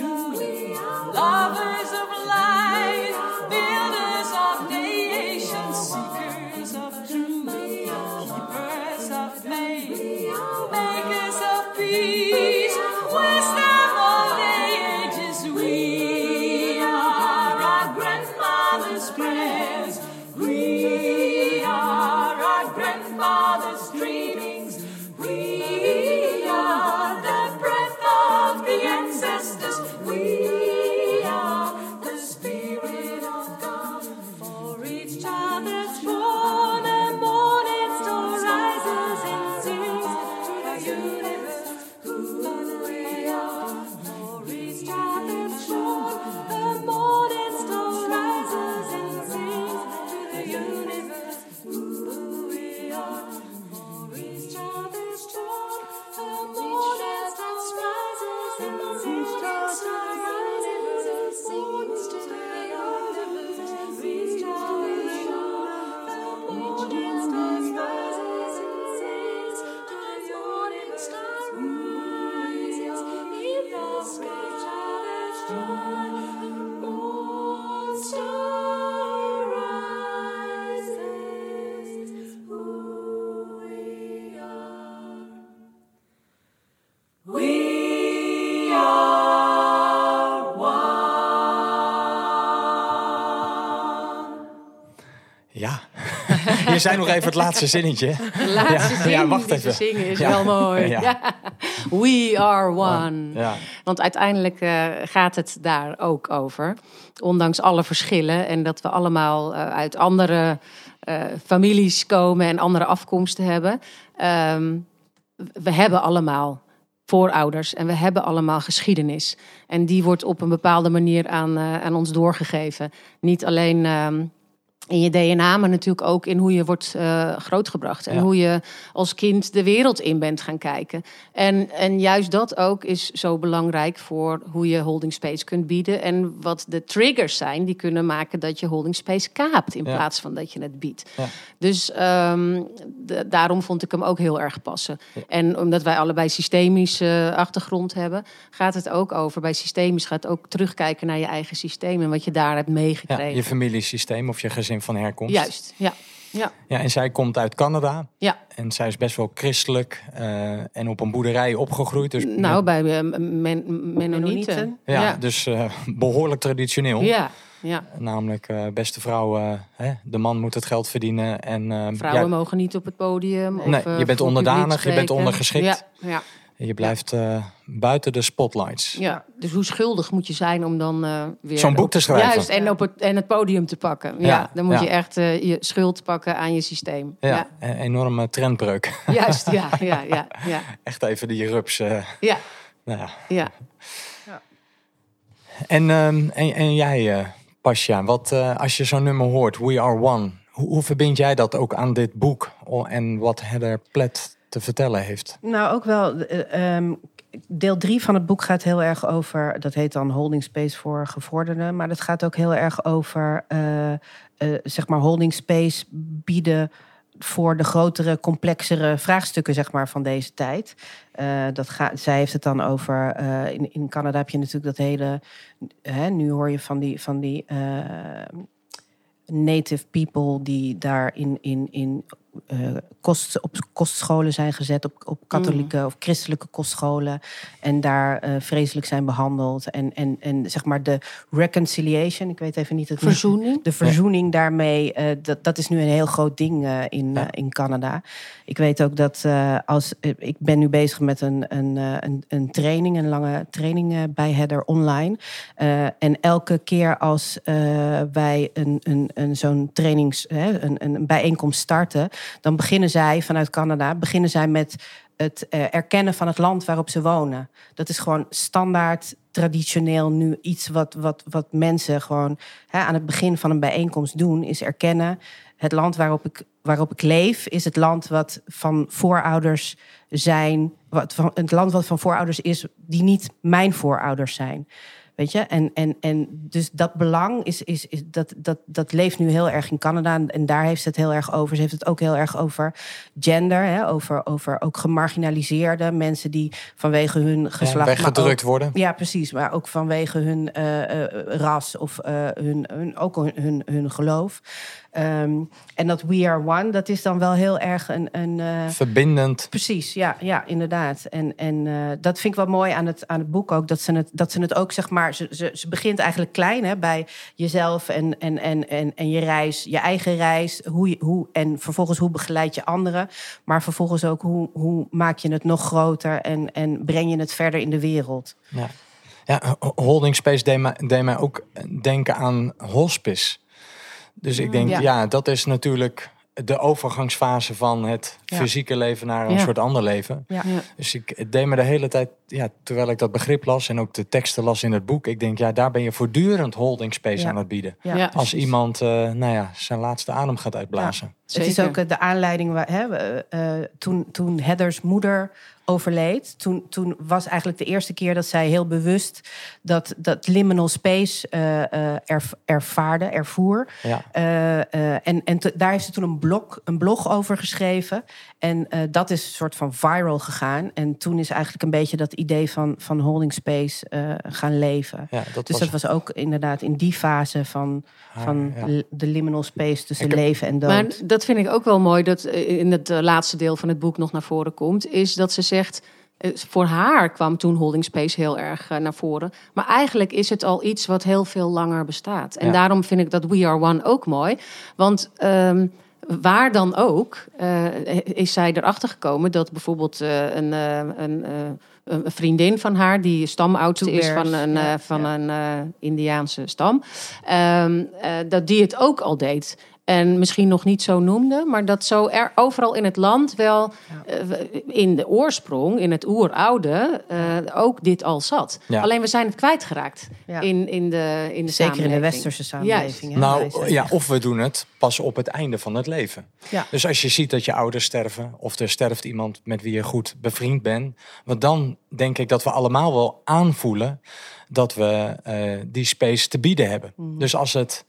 [96.83, 98.07] zei nog even het laatste zinnetje.
[98.17, 99.87] De laatste Ja, zin ja, wacht die ze even.
[99.87, 100.29] zingen is Ja.
[100.29, 100.87] wel mooi.
[100.89, 101.19] Ja.
[101.91, 103.31] We are one.
[103.35, 103.55] Ja.
[103.85, 106.77] Want uiteindelijk eh, gaat het daar ook over.
[107.21, 110.59] Ondanks alle verschillen en dat we allemaal eh, uit andere
[111.01, 113.81] eh, families komen en andere afkomsten hebben.
[114.17, 114.77] Ehm,
[115.53, 116.61] we hebben allemaal
[117.07, 119.37] voorouders en we hebben allemaal geschiedenis.
[119.67, 122.91] En die wordt op een bepaalde manier aan, aan ons doorgegeven.
[123.21, 124.25] Niet alleen ehm,
[124.89, 128.07] in je DNA, maar natuurlijk ook in hoe je wordt eh, grootgebracht.
[128.07, 128.21] En Ja.
[128.21, 128.61] hoe je
[128.93, 131.03] als kind de wereld in bent gaan kijken.
[131.33, 136.03] En, en juist dat ook is zo belangrijk voor hoe je holding space kunt bieden.
[136.03, 139.75] En wat de triggers zijn die kunnen maken dat je holding space kaapt.
[139.75, 139.95] In Ja.
[139.95, 141.11] plaats van dat je het biedt.
[141.17, 141.25] Ja.
[141.59, 142.63] Dus ehm,
[143.07, 144.99] de- daarom vond ik hem ook heel erg passen.
[145.29, 149.41] En omdat wij allebei systemische achtergrond hebben, gaat het ook over.
[149.41, 152.75] Bij systemisch gaat ook terugkijken naar je eigen systeem en wat je daar hebt Ja,
[152.75, 153.35] meegekregen.
[153.35, 155.35] je familiesysteem of je gezin van herkomst.
[155.35, 155.93] Juist, ja.
[156.31, 158.07] Ja, Ja, en zij komt uit Canada.
[158.19, 158.39] ja.
[158.55, 162.11] En zij is best wel christelijk eh, en op een boerderij opgegroeid.
[162.11, 164.79] Dus nou, bij men, Mennonieten.
[164.87, 165.17] Ja, ja.
[165.17, 167.01] dus eh, behoorlijk traditioneel.
[167.01, 167.31] ja,
[167.63, 167.85] ja.
[167.99, 171.41] Namelijk, eh, beste vrouw, eh, hè, de man moet het geld verdienen.
[171.41, 173.59] En, eh, Vrouwen ja, mogen niet op het podium.
[173.59, 175.65] Of, Nee, je bent onderdanig, je bent ondergeschikt.
[176.01, 176.23] Ja, ja,
[176.67, 178.93] je blijft eh, buiten de spotlights.
[178.93, 179.25] ja.
[179.39, 181.59] Dus hoe schuldig moet je zijn om dan eh, weer...
[181.59, 182.29] Zo'n boek te schrijven.
[182.35, 184.15] Juist, en, op het, en het podium te pakken.
[184.19, 184.81] Ja, Ja, dan moet ja.
[184.81, 187.17] je echt eh, je schuld pakken aan je systeem.
[187.21, 189.03] Ja, Ja, een enorme trendbreuk.
[189.21, 190.61] juist, ja, ja, ja, ja.
[190.83, 191.79] Echt even die rups.
[191.79, 192.37] eh, Ja,
[192.85, 193.09] nou ja.
[193.29, 193.51] ja.
[195.67, 197.27] En, ehm, en, en jij, eh
[197.61, 201.35] Pasja, wat, eh, als je zo'n nummer hoort, We Are One, hoe, hoe verbind jij
[201.35, 205.39] dat ook aan dit boek O- en wat Heather Platt te vertellen heeft?
[205.41, 206.19] Nou, ook wel.
[206.21, 206.95] eh, ehm,
[207.49, 209.61] deel drie van het boek gaat heel erg over.
[209.61, 211.77] Dat heet dan holding space voor gevorderden.
[211.77, 213.45] Maar dat gaat ook heel erg over.
[213.49, 213.99] eh, eh,
[214.63, 215.85] zeg maar holding space
[216.25, 216.71] bieden
[217.19, 220.75] voor de grotere, complexere vraagstukken zeg maar, van deze tijd.
[221.53, 223.17] Dat gaat, zij heeft het dan over.
[223.53, 225.21] in, in Canada heb je natuurlijk dat hele.
[225.83, 227.01] Hè, nu hoor je van die.
[227.01, 227.45] Van die
[229.27, 232.05] native people die daar in, in, in
[232.47, 232.59] eh,
[233.01, 237.21] kost, op kostscholen zijn gezet, op, op katholieke of christelijke kostscholen.
[237.61, 239.71] En daar eh, vreselijk zijn behandeld.
[239.71, 240.99] En, en, en zeg maar de
[241.31, 243.63] reconciliation, ik weet even niet het Verzoening.
[243.63, 248.03] de verzoening daarmee, eh, dat, dat is nu een heel groot ding in, in Canada.
[248.45, 249.27] Ik weet ook dat
[249.67, 254.33] als ik ben nu bezig met een, een, een, een training, een lange training bij
[254.33, 255.19] Heather online.
[255.99, 257.39] En elke keer als
[258.13, 262.11] wij een, een, een, zo'n trainings, hè, een, een bijeenkomst starten,
[262.41, 264.77] dan beginnen zij vanuit Canada, beginnen zij met
[265.17, 267.51] het eh, erkennen van het land waarop ze wonen.
[267.75, 273.07] Dat is gewoon standaard, traditioneel nu iets wat, wat, wat mensen gewoon hè, aan het
[273.07, 275.19] begin van een bijeenkomst doen, is erkennen.
[275.57, 279.77] Het land waarop ik, waarop ik leef, is het land wat van voorouders
[280.09, 280.73] zijn.
[280.89, 284.69] Wat van, het land wat van voorouders is die niet mijn voorouders zijn.
[285.15, 285.39] Weet je?
[285.39, 289.51] En, en, en dus dat belang is, is, is dat, dat, dat leeft nu heel
[289.51, 290.21] erg in Canada.
[290.27, 291.55] En daar heeft ze het heel erg over.
[291.57, 292.75] Ze heeft het ook heel erg over
[293.21, 293.65] gender.
[293.65, 293.89] Hè?
[293.89, 297.75] Over, over ook gemarginaliseerde mensen die vanwege hun geslacht.
[297.75, 298.71] maar weggedrukt ook- worden.
[298.75, 299.33] Ja, precies.
[299.33, 303.91] Maar ook vanwege hun eh, eh, ras of eh, hun, hun, ook hun, hun, hun
[303.91, 304.41] geloof.
[304.93, 305.41] Ehm,
[305.75, 308.09] en dat We Are One, dat is dan wel heel erg een.
[308.13, 309.47] een eh, Verbindend.
[309.51, 311.05] Precies, ja, ja inderdaad.
[311.05, 313.69] En, en eh, dat vind ik wel mooi aan het, aan het boek ook.
[313.69, 316.65] Dat ze het, dat ze het ook, zeg maar, ze, ze, ze begint eigenlijk klein
[316.65, 320.61] hè, bij jezelf en, en, en, en, en je reis, je eigen reis.
[320.65, 323.09] Hoe je, hoe, en vervolgens hoe begeleid je anderen.
[323.45, 327.33] Maar vervolgens ook hoe, hoe maak je het nog groter en, en breng je het
[327.33, 328.35] verder in de wereld.
[328.49, 328.69] Ja,
[329.25, 331.45] ja ho- holding space deed mij, deed mij ook
[331.83, 333.41] denken aan hospice.
[334.15, 334.81] Dus ik denk, Ja.
[334.81, 335.07] ja.
[335.07, 338.37] dat is natuurlijk de overgangsfase van het Ja.
[338.37, 339.39] fysieke leven naar een Ja.
[339.39, 340.25] soort ander leven.
[340.29, 340.43] Ja.
[340.47, 340.61] Ja.
[340.77, 343.95] Dus ik deed me de hele tijd, ja, terwijl ik dat begrip las en ook
[343.95, 347.23] de teksten las in het boek, ik denk, ja, daar ben je voortdurend holding space
[347.23, 347.29] Ja.
[347.29, 347.77] aan het bieden.
[347.83, 348.11] Ja, Ja.
[348.15, 351.15] Als iemand, eh, nou ja, zijn laatste adem gaat uitblazen.
[351.27, 355.31] Het is ook eh, de aanleiding waar, hè, we, eh, toen, toen Heathers moeder
[355.65, 356.39] overleed.
[356.39, 359.31] Toen, toen was eigenlijk de eerste keer dat zij heel bewust
[359.63, 363.69] dat, dat liminal space eh, eh, erv- ervaarde, ervoer.
[363.83, 364.03] Ja.
[364.13, 368.05] Eh, eh, en en te- daar heeft ze toen een blog, een blog over geschreven.
[368.39, 370.71] En eh, dat is een soort van viral gegaan.
[370.75, 375.07] En toen is eigenlijk een beetje dat idee van, van holding space eh, gaan leven.
[375.11, 378.83] Ja, dat Dus was, dat was ook inderdaad in die fase van, haar, van ja.
[378.91, 380.71] de liminal space tussen heb- leven en dood.
[380.71, 383.99] Maar dat vind ik ook wel mooi dat in het laatste deel van het boek
[383.99, 384.87] nog naar voren komt.
[384.93, 385.83] Is dat ze zegt.
[386.17, 389.31] eh, Voor haar kwam toen Holding Space heel erg eh, naar voren.
[389.53, 392.37] Maar eigenlijk is het al iets wat heel veel langer bestaat.
[392.37, 392.53] En Ja.
[392.53, 394.37] daarom vind ik dat We Are One ook mooi.
[394.77, 395.67] Want ehm,
[396.21, 397.65] waar dan ook eh,
[398.05, 401.25] is zij erachter gekomen dat bijvoorbeeld een, een,
[401.85, 405.15] een vriendin van haar, die stamoudste is van een, ja, van ja.
[405.15, 406.83] een Indiaanse stam,
[407.25, 409.57] ehm, eh, dat die het ook al deed.
[409.85, 413.73] En misschien nog niet zo noemde, maar dat zo er overal in het land wel
[414.07, 414.17] eh,
[414.67, 418.61] in de oorsprong, in het oeroude, eh, ook dit al zat.
[418.69, 418.83] Ja.
[418.83, 420.41] Alleen we zijn het kwijtgeraakt Ja.
[420.41, 423.13] in, in de, in de Zeker in de westerse samenleving.
[423.13, 423.19] hè.
[423.19, 426.27] Nou ja, of we doen het pas op het einde van het leven.
[426.49, 426.67] Ja.
[426.71, 429.83] Dus als je ziet dat je ouders sterven, of er sterft iemand met wie je
[429.83, 434.01] goed bevriend bent, want dan denk ik dat we allemaal wel aanvoelen
[434.49, 436.93] dat we eh, die space te bieden hebben.
[436.97, 437.19] Mhm.
[437.19, 437.85] Dus als het,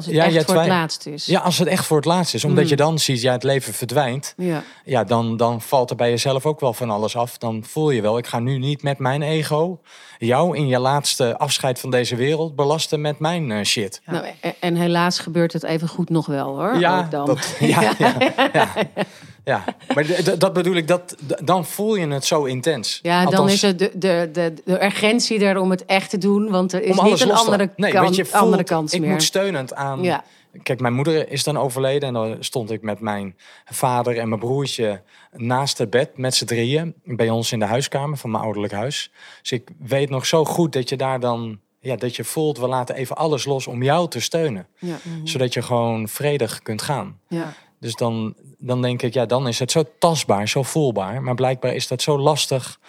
[0.00, 1.26] Als het Ja, echt voor het laatst is.
[1.26, 2.70] ja, als het echt voor het laatst is, omdat Mm.
[2.70, 4.62] je dan ziet, ja, het leven verdwijnt, Ja.
[4.84, 7.38] ja, dan, dan valt er bij jezelf ook wel van alles af.
[7.38, 9.80] Dan voel je wel, ik ga nu niet met mijn ego
[10.18, 14.00] jou in je laatste afscheid van deze wereld belasten met mijn eh, shit.
[14.06, 16.78] Nou, en, en helaas gebeurt het even goed nog wel hoor.
[16.78, 17.26] Ja, ook dan.
[17.26, 18.14] dat, ja, ja,
[18.52, 18.68] ja,
[19.44, 19.64] ja.
[19.94, 20.06] Maar
[20.38, 22.98] dat bedoel ik, dat, dan voel je het zo intens.
[23.02, 26.50] Ja, dan is het de, de, de, de urgentie er om het echt te doen.
[26.50, 29.00] Want er is niet een te- andere, nee, kan- want je voelt, andere kans ik
[29.00, 29.10] meer.
[29.10, 30.02] moet steunend aan...
[30.02, 30.24] Ja.
[30.62, 34.40] Kijk, mijn moeder is dan overleden en dan stond ik met mijn vader en mijn
[34.40, 38.72] broertje naast het bed met z'n drieën bij ons in de huiskamer van mijn ouderlijk
[38.72, 39.10] huis.
[39.40, 42.66] Dus ik weet nog zo goed dat je daar dan, ja, dat je voelt, we
[42.68, 44.66] laten even alles los om jou te steunen.
[44.78, 44.96] Ja.
[45.24, 47.18] Zodat je gewoon vredig kunt gaan.
[47.28, 47.52] Ja.
[47.80, 51.22] Dus dan, dan denk ik, ja, dan is het zo tastbaar, zo voelbaar.
[51.22, 52.80] Maar blijkbaar is dat zo lastig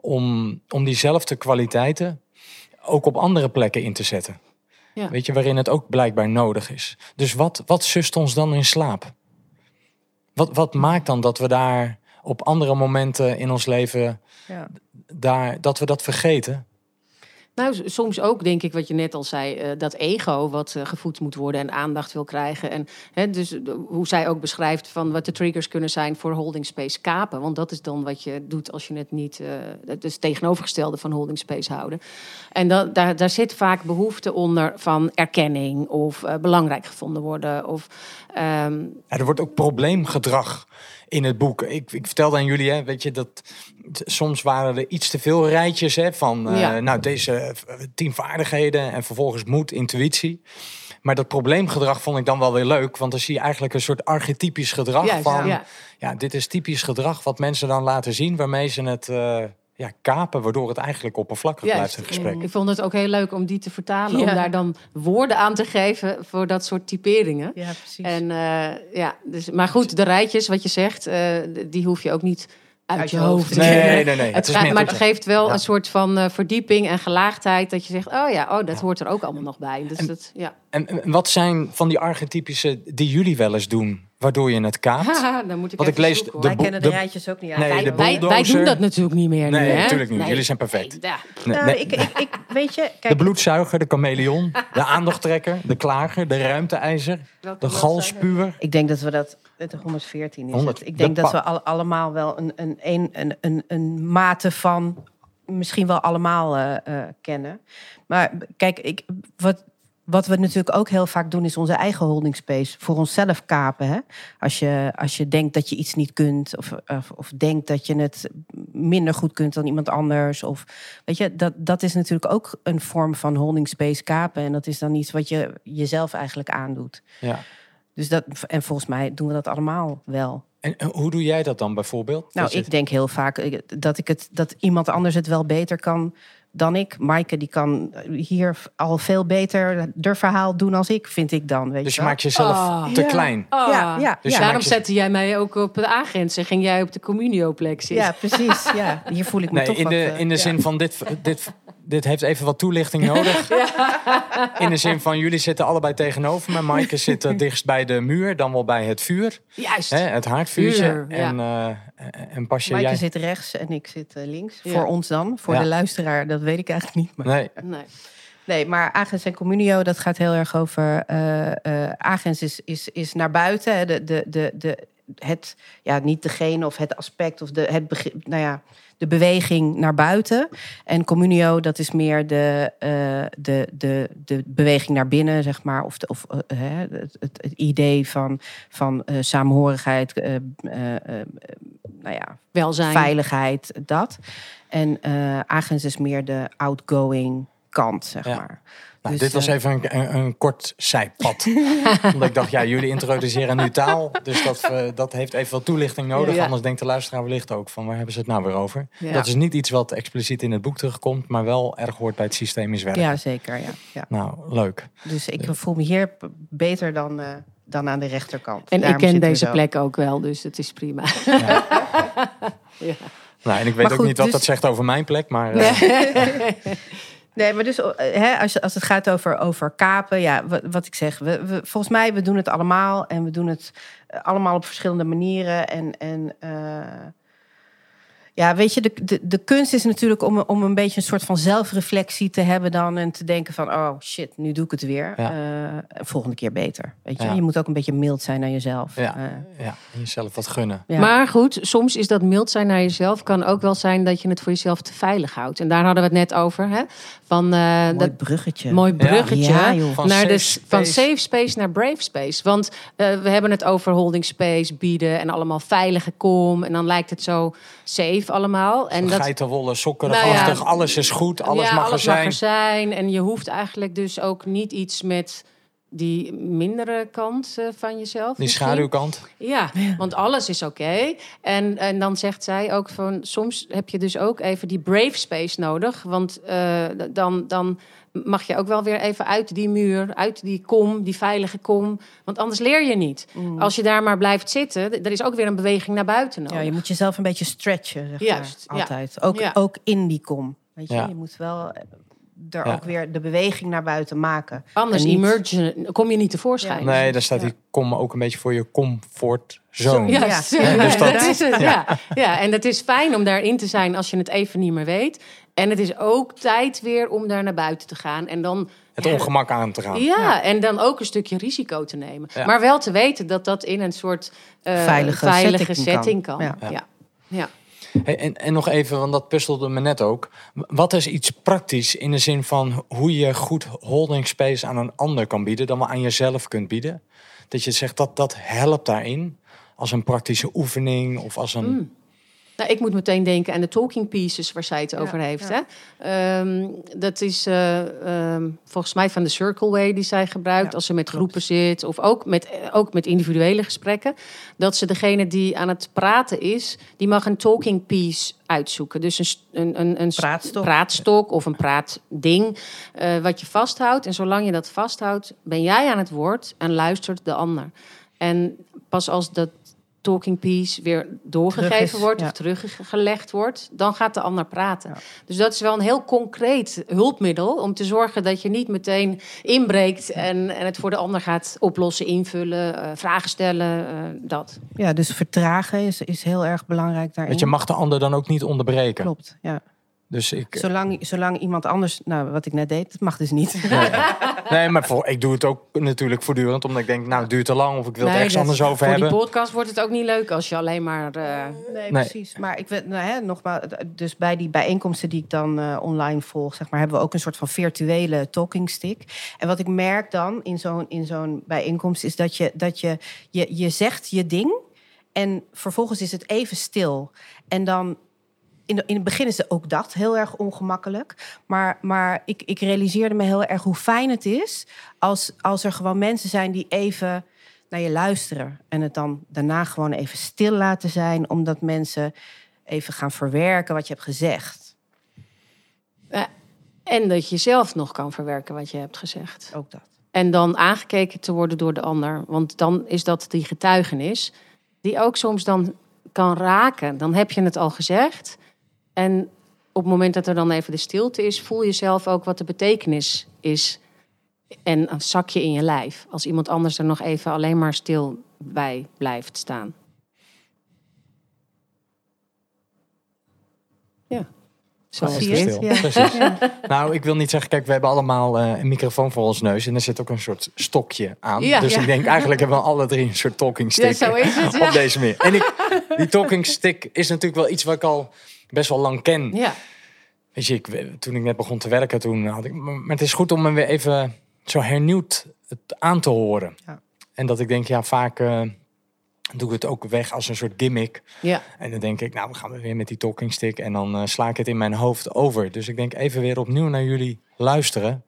[0.00, 2.20] om, om diezelfde kwaliteiten
[2.82, 4.38] ook op andere plekken in te zetten.
[4.94, 5.08] Ja.
[5.10, 6.96] Weet je, waarin het ook blijkbaar nodig is.
[7.16, 9.12] Dus wat, wat sust ons dan in slaap?
[10.34, 14.68] Wat, wat maakt dan dat we daar op andere momenten in ons leven, Ja.
[15.12, 16.66] daar, dat we dat vergeten?
[17.54, 20.86] Nou, soms ook denk ik wat je net al zei, eh, dat ego wat eh,
[20.86, 22.70] gevoed moet worden en aandacht wil krijgen.
[22.70, 26.32] En hè, dus de- hoe zij ook beschrijft van wat de triggers kunnen zijn voor
[26.32, 27.40] holding space kapen.
[27.40, 29.46] Want dat is dan wat je doet als je het niet, eh
[29.86, 32.00] het is tegenovergestelde van holding space houden.
[32.52, 37.66] En daar, daar zit vaak behoefte onder van erkenning of eh, belangrijk gevonden worden.
[37.66, 37.86] Of,
[38.34, 40.66] ehm, Ja, er wordt ook probleemgedrag
[41.08, 41.62] in het boek.
[41.62, 43.42] Ik, ik vertelde aan jullie, hè, weet je, dat
[43.90, 48.92] soms waren er iets te veel rijtjes hè, van, eh, nou, deze eh, tien vaardigheden
[48.92, 50.42] en vervolgens moed, intuïtie.
[51.02, 53.80] Maar dat probleemgedrag vond ik dan wel weer leuk, want dan zie je eigenlijk een
[53.80, 55.64] soort archetypisch gedrag van, ja.
[55.98, 59.44] ja, dit is typisch gedrag wat mensen dan laten zien, waarmee ze het eh,
[59.76, 61.98] ja, kapen, waardoor het eigenlijk oppervlakkig blijft Juist.
[61.98, 62.42] een gesprek.
[62.42, 64.28] Ik vond het ook heel leuk om die te vertalen, Ja.
[64.28, 67.52] om daar dan woorden aan te geven voor dat soort typeringen.
[67.54, 68.04] Ja, precies.
[68.04, 71.18] En eh, ja, dus, maar goed, de rijtjes, wat je zegt, eh,
[71.66, 72.48] die hoef je ook niet
[72.86, 73.94] uit, Uit je je hoofd te Nee, kennen.
[73.94, 74.16] nee, nee.
[74.16, 74.32] nee.
[74.32, 75.52] Het gaat- meer maar het geeft wel Ja.
[75.52, 77.70] een soort van eh, verdieping en gelaagdheid.
[77.70, 79.84] Dat je zegt, oh ja, oh, dat hoort er ook allemaal nog bij.
[79.88, 80.54] Dus dat, ja.
[80.70, 84.80] En, en wat zijn van die archetypische die jullie wel eens doen, waardoor je het
[84.80, 85.06] kaapt?
[85.06, 86.46] Haha, dan moet ik Want ik lees zoeken, de.
[86.46, 87.84] Wij kennen de de- rijtjes ook niet Nee, uit.
[87.84, 88.56] de wij, wij, wij bulldozer.
[88.56, 89.82] doen dat natuurlijk niet meer nu, Nee, hè?
[89.82, 90.26] natuurlijk niet.
[90.26, 91.00] Jullie zijn perfect.
[91.02, 91.16] Nee, ja.
[91.44, 91.76] Nee, Nou, nee.
[91.80, 97.18] ik, ik, ik weet je, De bloedzuiger, de chameleon, de aandachttrekker, de klager, de ruimteijzer,
[97.58, 98.56] de galspuwer.
[98.58, 99.36] ik denk dat we dat.
[99.56, 100.78] Het is 114 is 100.
[100.78, 100.88] het.
[100.88, 104.50] Ik denk De dat we al, allemaal wel een, een, een, een, een, een mate
[104.50, 105.04] van.
[105.46, 107.60] Misschien wel allemaal eh, eh, kennen.
[108.06, 109.02] Maar kijk, ik,
[109.36, 109.64] wat,
[110.04, 113.88] wat we natuurlijk ook heel vaak doen, is onze eigen holding space voor onszelf kapen.
[113.88, 113.98] Hè?
[114.38, 117.86] Als, je, als je denkt dat je iets niet kunt, of, of, of denkt dat
[117.86, 118.30] je het
[118.72, 120.42] minder goed kunt dan iemand anders.
[120.42, 120.64] Of
[121.04, 124.42] weet je, dat, dat is natuurlijk ook een vorm van holding space kapen.
[124.42, 127.02] En dat is dan iets wat je jezelf eigenlijk aandoet.
[127.20, 127.38] Ja.
[127.94, 130.44] Dus dat, en volgens mij doen we dat allemaal wel.
[130.60, 132.34] En hoe doe jij dat dan bijvoorbeeld?
[132.34, 135.80] Nou, ik denk heel vaak eh, dat, ik het, dat iemand anders het wel beter
[135.80, 136.14] kan
[136.56, 136.98] dan ik.
[136.98, 141.70] Maaike die kan hier al veel beter de verhaal doen als ik, vind ik dan.
[141.70, 142.08] Weet dus je wel.
[142.10, 142.86] maakt jezelf Oh.
[142.92, 143.06] te Ja.
[143.06, 143.46] klein.
[143.50, 143.68] Oh.
[143.70, 144.38] Ja, ja, Dus ja.
[144.38, 147.80] Daarom je- zette jij mij ook op de agent en ging jij op de communioplek
[147.82, 148.06] zitten.
[148.06, 148.72] ja, precies.
[148.74, 149.02] Ja.
[149.12, 150.40] Hier voel ik me Nee, toch in wat, de, eh, in de ja.
[150.40, 151.52] zin van dit, dit,
[151.84, 153.50] dit heeft even wat toelichting nodig.
[154.58, 156.60] In de zin van jullie zitten allebei tegenover me.
[156.62, 159.40] Maaike zit er dichtst bij de muur, dan wel bij het vuur.
[159.54, 159.90] Juist.
[159.90, 161.04] Hè, het haardvuurtje.
[161.08, 161.66] En, eh,
[162.34, 162.98] en Pasje, Maaike jij...
[162.98, 164.60] zit rechts en ik zit eh, links.
[164.62, 164.70] Ja.
[164.72, 165.38] Voor ons dan.
[165.40, 165.60] Voor Ja.
[165.60, 167.16] de luisteraar, dat weet ik eigenlijk niet.
[167.16, 167.26] Maar...
[167.26, 167.84] Nee, Nee.
[168.46, 171.02] Nee, maar Agens en Communio, dat gaat heel erg over.
[171.06, 173.76] eh eh, Agens is, is, is naar buiten.
[173.76, 174.86] hè, De, de, de, de,
[175.18, 178.62] het, ja, niet degene of het aspect of de, het begrip, nou ja,
[178.96, 180.48] de beweging naar buiten.
[180.84, 185.84] En Communio, dat is meer de, eh, de, de, de beweging naar binnen, zeg maar.
[185.84, 191.20] Of, de, of hè, het, het, idee van, van samenhorigheid, eh, eh,
[192.04, 192.92] nou ja, Welzijn.
[192.92, 194.18] veiligheid, dat.
[194.68, 198.36] En eh Agens is meer de outgoing kant, zeg Ja.
[198.36, 198.60] maar.
[199.02, 201.46] nou, Dus, dit was eh, even een, een, een kort zijpad.
[202.14, 204.10] Omdat ik dacht, ja, jullie introduceren nu taal.
[204.22, 206.34] Dus dat, eh, dat heeft even wat toelichting nodig.
[206.34, 206.44] Ja.
[206.44, 208.88] Anders denkt de luisteraar wellicht ook van, waar hebben ze het nou weer over?
[208.98, 209.12] Ja.
[209.12, 211.28] Dat is niet iets wat expliciet in het boek terugkomt.
[211.28, 213.02] Maar wel erg hoort bij het systemisch werken.
[213.02, 213.56] Ja, zeker.
[213.58, 214.04] Ja, ja.
[214.08, 214.88] Nou, leuk.
[215.02, 216.10] Dus ik voel me hier
[216.50, 217.28] beter dan, eh,
[217.74, 218.68] dan aan de rechterkant.
[218.68, 221.02] En Daarom ik ken deze plek ook wel, dus het is prima.
[221.24, 221.64] ja.
[223.42, 225.28] Nou, en ik weet ook niet wat dus- dat zegt over mijn plek.
[225.28, 225.80] Maar eh,
[227.34, 230.86] Nee, maar dus eh, hè, als, als het gaat over, over kapen, ja, wat, wat
[230.86, 233.72] ik zeg, we, we, volgens mij we doen het allemaal en we doen het
[234.06, 235.68] eh, allemaal op verschillende manieren.
[235.68, 236.50] En, en eh,
[238.36, 241.22] ja, weet je, de, de, de kunst is natuurlijk om, om een beetje een soort
[241.22, 244.82] van zelfreflectie te hebben dan en te denken van, oh shit, nu doe ik het
[244.82, 245.12] weer.
[245.16, 245.32] Ja.
[245.32, 246.94] Eh, volgende keer beter.
[247.02, 247.32] Weet je, Ja.
[247.34, 248.96] je moet ook een beetje mild zijn naar jezelf.
[248.96, 249.22] ja, Eh,
[249.64, 250.84] ja, en jezelf wat gunnen.
[250.86, 250.98] ja.
[250.98, 253.22] Maar goed, soms is dat mild zijn naar jezelf.
[253.22, 255.60] Kan ook wel zijn dat je het voor jezelf te veilig houdt.
[255.60, 256.68] En daar hadden we het net over.
[256.68, 256.82] Hè?
[257.26, 258.72] Van, eh, mooi dat bruggetje.
[258.72, 259.52] mooi bruggetje.
[259.52, 259.92] Ja, joh.
[259.94, 260.66] Van naar safe de, space.
[260.68, 262.42] van safe space naar brave space.
[262.42, 266.64] Want eh, we hebben het over holding space, bieden en allemaal veilige kom.
[266.64, 267.54] En dan lijkt het zo
[267.84, 268.88] safe allemaal.
[268.88, 270.52] En dat, Geitenwolle, sokken, Nou ja.
[270.52, 272.16] alles is goed, alles ja, mag er zijn.
[272.16, 272.92] mag er zijn.
[272.92, 275.44] En je hoeft eigenlijk dus ook niet iets met
[275.96, 278.36] die mindere kant eh, van jezelf.
[278.36, 278.66] Die misschien.
[278.66, 279.20] schaduwkant.
[279.36, 281.14] Ja, want alles is oké.
[281.40, 283.18] En, en dan zegt zij ook van...
[283.22, 286.02] soms heb je dus ook even die brave space nodig.
[286.02, 287.78] Want eh, dan, dan
[288.24, 290.14] mag je ook wel weer even uit die muur...
[290.14, 291.98] uit die kom, die veilige kom.
[292.24, 293.26] Want anders leer je niet.
[293.58, 295.04] Als je daar maar blijft zitten...
[295.04, 296.56] er is ook weer een beweging naar buiten nodig.
[296.58, 298.76] Ja, je moet jezelf een beetje stretchen, zeg Juist, maar.
[298.76, 298.82] ja.
[298.82, 299.22] Altijd.
[299.22, 299.50] Ook, Ja.
[299.54, 300.56] ook in die kom.
[300.74, 301.06] Weet je, Ja.
[301.08, 301.82] je moet wel eh,
[302.50, 302.72] er Ja.
[302.74, 304.64] ook weer de beweging naar buiten maken.
[304.72, 306.84] Anders En niet- emergen, kom je niet tevoorschijn.
[306.84, 310.10] Nee, daar staat die kom ook een beetje voor je comfortzone.
[310.10, 310.26] Ja, Ja.
[310.50, 311.60] ja, dus dat- dat is het.
[311.60, 311.86] Ja.
[312.14, 312.40] Ja.
[312.40, 315.22] en het is fijn om daarin te zijn als je het even niet meer weet.
[315.54, 318.26] En het is ook tijd weer om daar naar buiten te gaan.
[318.26, 320.00] En dan, Het ongemak aan te gaan.
[320.00, 322.28] Ja, en dan ook een stukje risico te nemen.
[322.34, 322.44] Ja.
[322.44, 324.32] Maar wel te weten dat dat in een soort
[324.62, 326.38] eh, Veilige veilige setting setting kan.
[326.38, 326.46] kan.
[326.60, 326.70] Ja.
[326.70, 326.86] Ja.
[327.26, 327.48] Ja.
[328.04, 330.30] Hey, en, en nog even, want dat puzzelde me net ook.
[330.54, 334.92] Wat is iets praktisch in de zin van hoe je goed holding space aan een
[334.96, 337.02] ander kan bieden, dan wel aan jezelf kunt bieden?
[337.48, 339.38] Dat je zegt dat dat helpt daarin,
[339.76, 341.70] als een praktische oefening of als een.
[341.70, 341.92] Mm.
[342.56, 345.48] Nou, ik moet meteen denken aan de talking pieces waar zij het over heeft.
[345.48, 345.64] ja.
[345.98, 346.40] Hè?
[346.40, 350.74] Ehm, dat is eh, ehm, volgens mij van de Circle Way die zij gebruikt Ja,
[350.76, 351.16] als ze met klopt.
[351.16, 351.84] groepen zit.
[351.84, 354.14] Of ook met, eh, ook met individuele gesprekken.
[354.56, 359.00] Dat ze degene die aan het praten is, die mag een talking piece uitzoeken.
[359.00, 359.18] Dus
[359.52, 360.62] een, een, een, een st- Praatstok.
[360.64, 362.58] praatstok of een praatding
[362.92, 364.06] eh, wat je vasthoudt.
[364.06, 367.70] En zolang je dat vasthoudt, ben jij aan het woord en luistert de ander.
[368.18, 368.56] En
[368.88, 369.48] pas als dat
[370.04, 372.26] talking piece weer doorgegeven Terug is, wordt ja.
[372.26, 374.90] of teruggelegd wordt, dan gaat de ander praten.
[374.90, 375.00] Ja.
[375.24, 379.20] Dus dat is wel een heel concreet hulpmiddel om te zorgen dat je niet meteen
[379.42, 384.58] inbreekt en, en het voor de ander gaat oplossen, invullen, eh, vragen stellen, eh, dat.
[384.74, 387.28] Ja, dus vertragen is, is heel erg belangrijk daarin.
[387.28, 389.04] Want je mag de ander dan ook niet onderbreken.
[389.04, 389.62] Klopt, ja.
[390.08, 393.68] Dus ik, Zolang, zolang iemand anders, nou wat ik net deed, dat mag dus niet.
[394.50, 397.46] nee, maar voor, ik doe het ook natuurlijk voortdurend, omdat ik denk, nou, het duurt
[397.46, 399.08] te lang of ik wil het ergens anders over voor hebben.
[399.08, 401.14] die podcast wordt het ook niet leuk als je alleen maar...
[401.14, 401.90] eh, Nee, Nee.
[401.90, 402.36] precies.
[402.36, 406.20] Maar ik weet, nou, hè, nogmaals, dus bij die bijeenkomsten die ik dan eh, online
[406.20, 409.32] volg, zeg maar, hebben we ook een soort van virtuele talking stick.
[409.38, 412.98] En wat ik merk dan in zo'n in zo'n bijeenkomst is dat je dat je,
[413.30, 414.54] je je zegt je ding
[415.12, 417.10] en vervolgens is het even stil.
[417.48, 417.96] En dan
[418.66, 421.38] in, de- in het begin is het ook dat heel erg ongemakkelijk.
[421.46, 424.66] Maar, maar ik, ik realiseerde me heel erg hoe fijn het is
[424.98, 427.24] als, als er gewoon mensen zijn die even
[427.68, 428.60] naar je luisteren.
[428.68, 432.14] En het dan daarna gewoon even stil laten zijn, omdat mensen
[432.64, 434.76] even gaan verwerken wat je hebt gezegd.
[436.84, 439.52] en dat je zelf nog kan verwerken wat je hebt gezegd.
[439.54, 439.80] Ook dat.
[440.10, 442.24] En dan aangekeken te worden door de ander.
[442.26, 444.32] Want dan is dat die getuigenis,
[444.80, 445.74] die ook soms dan
[446.12, 446.98] kan raken.
[446.98, 448.36] Dan heb je het al gezegd.
[448.94, 449.30] En
[449.72, 452.38] op het moment dat er dan even de stilte is, voel je zelf ook wat
[452.38, 453.78] de betekenis is.
[454.62, 456.06] En een zakje in je lijf.
[456.10, 459.74] Als iemand anders er nog even alleen maar stil bij blijft staan.
[464.06, 464.26] Ja.
[464.88, 465.44] Zo is Zie je het.
[465.44, 465.52] het?
[465.52, 465.68] stil.
[465.68, 465.80] Ja.
[465.80, 466.18] Precies.
[466.68, 469.66] Nou, ik wil niet zeggen, kijk, we hebben allemaal eh, een microfoon voor ons neus
[469.66, 471.42] en er zit ook een soort stokje aan.
[471.42, 471.80] Ja, dus ja.
[471.80, 474.52] ik denk, eigenlijk hebben we alle drie een soort talking stick Ja, zo is het,
[474.52, 474.66] ja.
[474.66, 475.16] op deze manier.
[475.18, 475.54] En ik,
[475.96, 478.10] die talking stick is natuurlijk wel iets wat ik al
[478.54, 479.30] best wel lang ken.
[479.34, 479.54] Ja.
[480.32, 480.66] Weet je, ik,
[480.98, 482.52] toen ik net begon te werken, toen had ik.
[482.52, 486.56] Maar het is goed om me weer even zo hernieuwd het aan te horen.
[486.66, 486.80] Ja.
[487.14, 488.42] En dat ik denk, ja, vaak eh,
[489.34, 491.02] doe ik het ook weg als een soort gimmick.
[491.20, 491.42] ja.
[491.58, 493.58] En dan denk ik, nou, we gaan weer met die talking stick.
[493.58, 495.52] En dan eh, sla ik het in mijn hoofd over.
[495.52, 498.04] Dus ik denk even weer opnieuw naar jullie luisteren.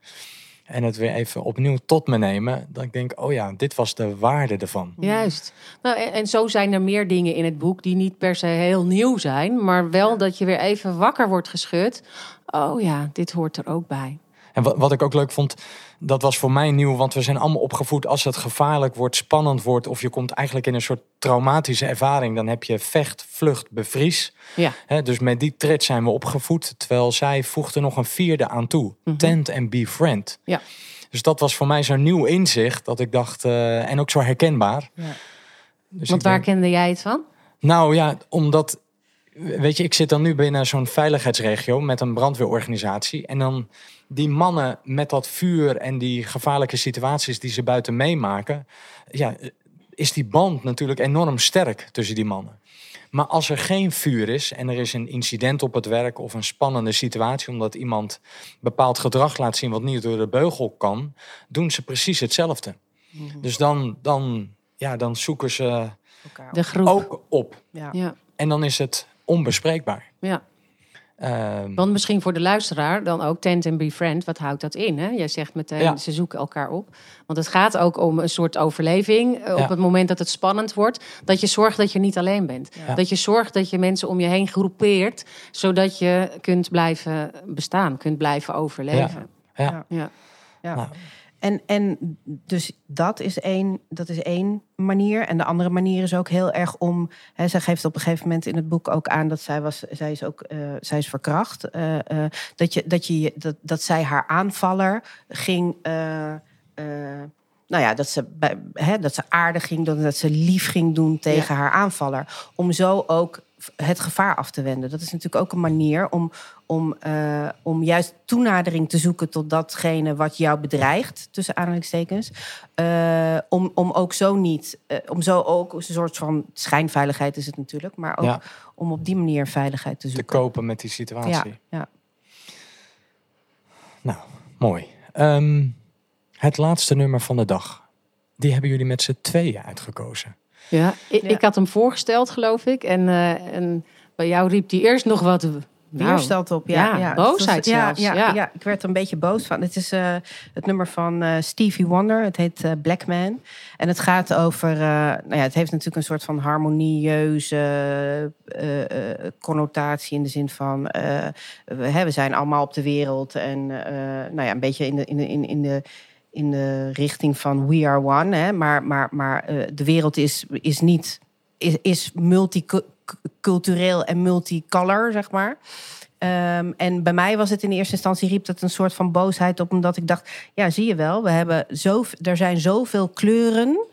[0.66, 2.66] En het weer even opnieuw tot me nemen.
[2.68, 4.94] Dat ik denk, oh ja, dit was de waarde ervan.
[4.98, 5.52] Juist.
[5.82, 8.46] Nou, en, en zo zijn er meer dingen in het boek die niet per se
[8.46, 12.02] heel nieuw zijn, maar wel dat je weer even wakker wordt geschud.
[12.46, 14.18] Oh ja, dit hoort er ook bij.
[14.56, 15.54] En wat, wat ik ook leuk vond,
[15.98, 16.96] dat was voor mij nieuw.
[16.96, 19.86] Want we zijn allemaal opgevoed als het gevaarlijk wordt, spannend wordt.
[19.86, 22.36] Of je komt eigenlijk in een soort traumatische ervaring.
[22.36, 24.34] Dan heb je vecht, vlucht, bevries.
[24.54, 24.72] Ja.
[25.02, 26.74] Dus met die tred zijn we opgevoed.
[26.78, 28.94] Terwijl zij voegde nog een vierde aan toe.
[29.16, 30.38] Tent and befriend.
[30.44, 30.60] Ja.
[31.10, 32.84] Dus dat was voor mij zo'n nieuw inzicht.
[32.84, 34.90] Dat ik dacht, eh, en ook zo herkenbaar.
[34.94, 35.04] Ja.
[35.88, 37.20] Dus Want waar denk- kende jij het van?
[37.60, 38.80] nou ja, omdat,
[39.34, 43.26] weet je, ik zit dan nu binnen zo'n veiligheidsregio met een brandweerorganisatie.
[43.26, 43.68] En dan
[44.08, 48.66] die mannen met dat vuur en die gevaarlijke situaties die ze buiten meemaken.
[49.10, 49.36] Ja,
[49.90, 52.58] is die band natuurlijk enorm sterk tussen die mannen.
[53.10, 56.34] Maar als er geen vuur is en er is een incident op het werk of
[56.34, 58.20] een spannende situatie omdat iemand
[58.60, 61.14] bepaald gedrag laat zien wat niet door de beugel kan,
[61.48, 62.74] doen ze precies hetzelfde.
[63.40, 65.90] Dus dan, dan, ja, dan zoeken ze
[66.24, 66.86] Elkaar De groep.
[66.86, 67.62] ook op.
[67.70, 67.88] Ja.
[67.92, 70.10] Ja, En dan is het onbespreekbaar.
[70.20, 70.42] ja.
[71.16, 74.24] Ehm, Want misschien voor de luisteraar dan ook tent and befriend.
[74.24, 74.98] Wat houdt dat in?
[74.98, 75.08] Hè?
[75.08, 75.96] Jij zegt meteen, Ja.
[75.96, 76.96] ze zoeken elkaar op.
[77.26, 79.36] Want het gaat ook om een soort overleving.
[79.36, 79.62] eh, Ja.
[79.62, 81.04] Op het moment dat het spannend wordt.
[81.24, 82.68] Dat je zorgt dat je niet alleen bent.
[82.86, 82.94] Ja.
[82.94, 85.24] Dat je zorgt dat je mensen om je heen groepeert.
[85.50, 87.96] Zodat je kunt blijven bestaan.
[87.96, 89.26] Kunt blijven overleven.
[89.54, 89.84] ja.
[89.88, 90.10] Ja.
[90.62, 90.74] Ja.
[90.74, 90.88] Nou.
[91.46, 95.26] En, en dus dat is, één, dat is één manier.
[95.26, 97.10] En de andere manier is ook heel erg om.
[97.34, 99.78] Hè, zij geeft op een gegeven moment in het boek ook aan dat zij was.
[99.78, 101.70] Zij is ook eh, zij is verkracht.
[101.70, 101.98] eh,
[102.56, 105.76] dat, je, dat, je, dat, dat zij haar aanvaller ging.
[107.66, 108.24] nou ja, dat ze,
[108.72, 112.50] hè, dat ze aardig ging doen, dat ze lief ging doen tegen haar aanvaller.
[112.54, 113.40] Om zo ook
[113.76, 114.90] het gevaar af te wenden.
[114.90, 116.30] Dat is natuurlijk ook een manier om,
[116.66, 122.30] om, eh, om juist toenadering te zoeken tot datgene wat jou bedreigt, tussen aanhalingstekens.
[122.74, 127.46] Eh, om, om ook zo niet, eh, om zo ook een soort van schijnveiligheid is
[127.46, 128.40] het natuurlijk, maar ook Ja.
[128.74, 130.38] om op die manier veiligheid te te zoeken.
[130.38, 131.30] kopen met die situatie.
[131.68, 131.88] ja, ja.
[134.00, 134.18] Nou,
[134.58, 134.86] mooi.
[135.12, 135.66] Ehm,
[136.32, 137.84] het laatste nummer van de dag.
[138.36, 140.36] Die hebben jullie met z'n tweeën uitgekozen.
[140.68, 141.28] Ja, ik, Ja.
[141.28, 142.84] ik had hem voorgesteld, geloof ik.
[142.84, 145.48] En, eh, en bij jou riep hij eerst nog wat.
[145.88, 146.84] Nou, Weerstand op, ja.
[146.84, 148.50] ja, ja, boosheid ja, zelfs, Ja, ja.
[148.54, 149.60] ik werd er een beetje boos van.
[149.60, 150.14] Het is eh,
[150.54, 152.22] het nummer van eh, Stevie Wonder.
[152.22, 153.40] Het heet Black Man.
[153.76, 154.76] En het gaat over...
[154.76, 158.32] nou ja, het heeft natuurlijk een soort van harmonieuze
[159.40, 160.16] connotatie...
[160.16, 160.82] in de zin van...
[161.64, 163.34] we, hè, we zijn allemaal op de wereld.
[163.34, 165.04] En nou ja, een beetje in de...
[165.04, 165.82] In de, in, in de
[166.36, 168.36] in de richting van we are one.
[168.36, 168.52] Hè?
[168.52, 171.20] Maar, maar, maar eh, de wereld is, is niet
[171.58, 175.58] is, is multicultureel en multicolor, zeg maar.
[176.18, 179.60] Ehm, en bij mij was het in eerste instantie riep het een soort van boosheid
[179.60, 183.86] op, omdat ik dacht, ja, zie je wel, we hebben zo, er zijn zoveel kleuren.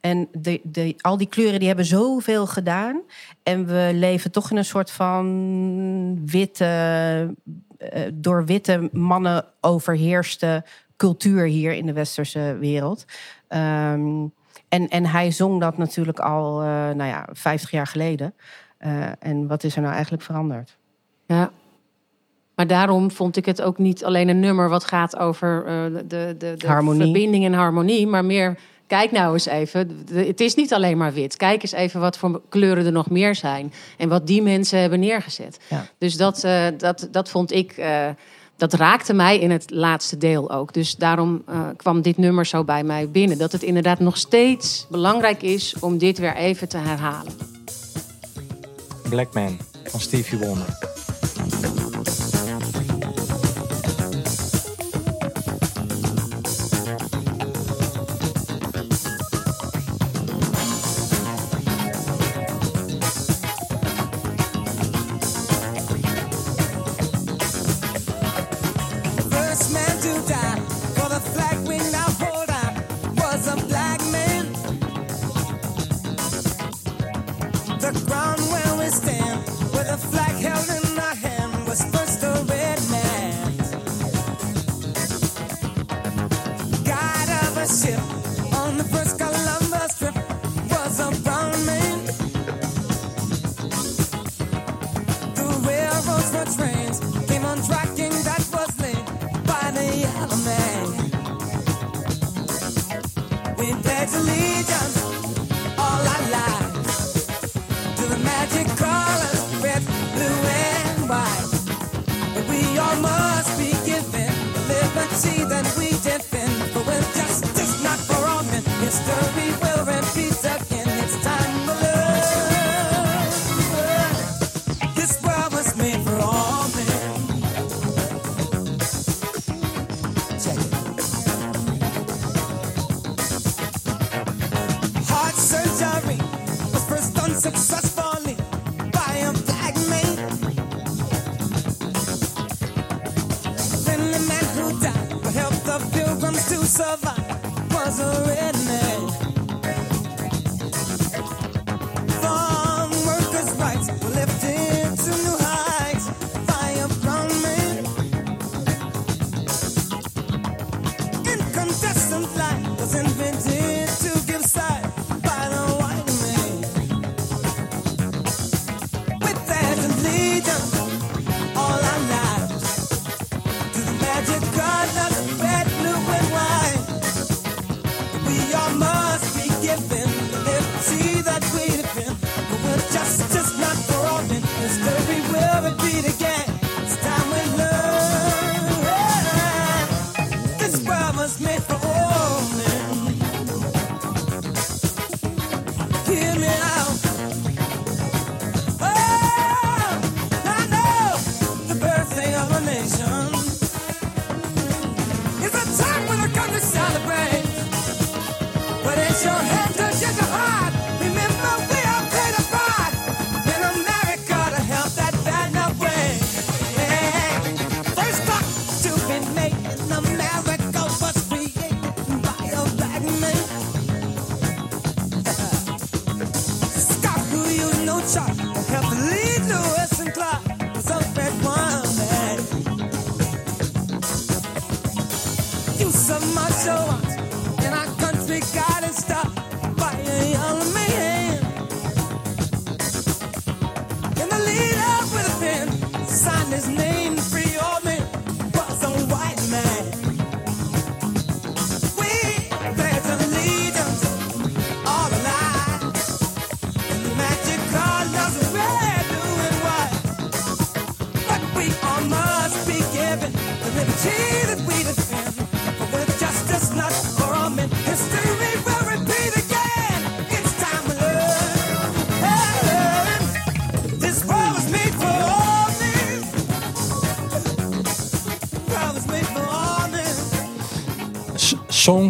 [0.00, 3.00] En de, de, al die kleuren die hebben zoveel gedaan.
[3.42, 6.64] En we leven toch in een soort van witte,
[7.78, 10.64] eh, door witte mannen overheerste
[10.96, 13.04] cultuur hier in de westerse wereld.
[13.48, 14.24] Ehm,
[14.68, 18.34] en, en hij zong dat natuurlijk al, eh, nou ja, 50 jaar geleden.
[18.78, 20.76] Eh, en wat is er nou eigenlijk veranderd?
[21.26, 21.50] Ja.
[22.54, 26.34] Maar daarom vond ik het ook niet alleen een nummer wat gaat over eh, de,
[26.38, 27.02] de, de Harmonie.
[27.02, 28.58] verbinding en harmonie, maar meer.
[28.86, 31.36] Kijk nou eens even, het is niet alleen maar wit.
[31.36, 33.72] Kijk eens even wat voor kleuren er nog meer zijn.
[33.98, 35.60] En wat die mensen hebben neergezet.
[35.68, 35.86] Ja.
[35.98, 37.74] Dus dat, dat, dat vond ik,
[38.56, 40.72] dat raakte mij in het laatste deel ook.
[40.72, 43.38] Dus daarom eh, kwam dit nummer zo bij mij binnen.
[43.38, 47.32] Dat het inderdaad nog steeds belangrijk is om dit weer even te herhalen.
[49.08, 50.95] Black Man van Stevie Wonder.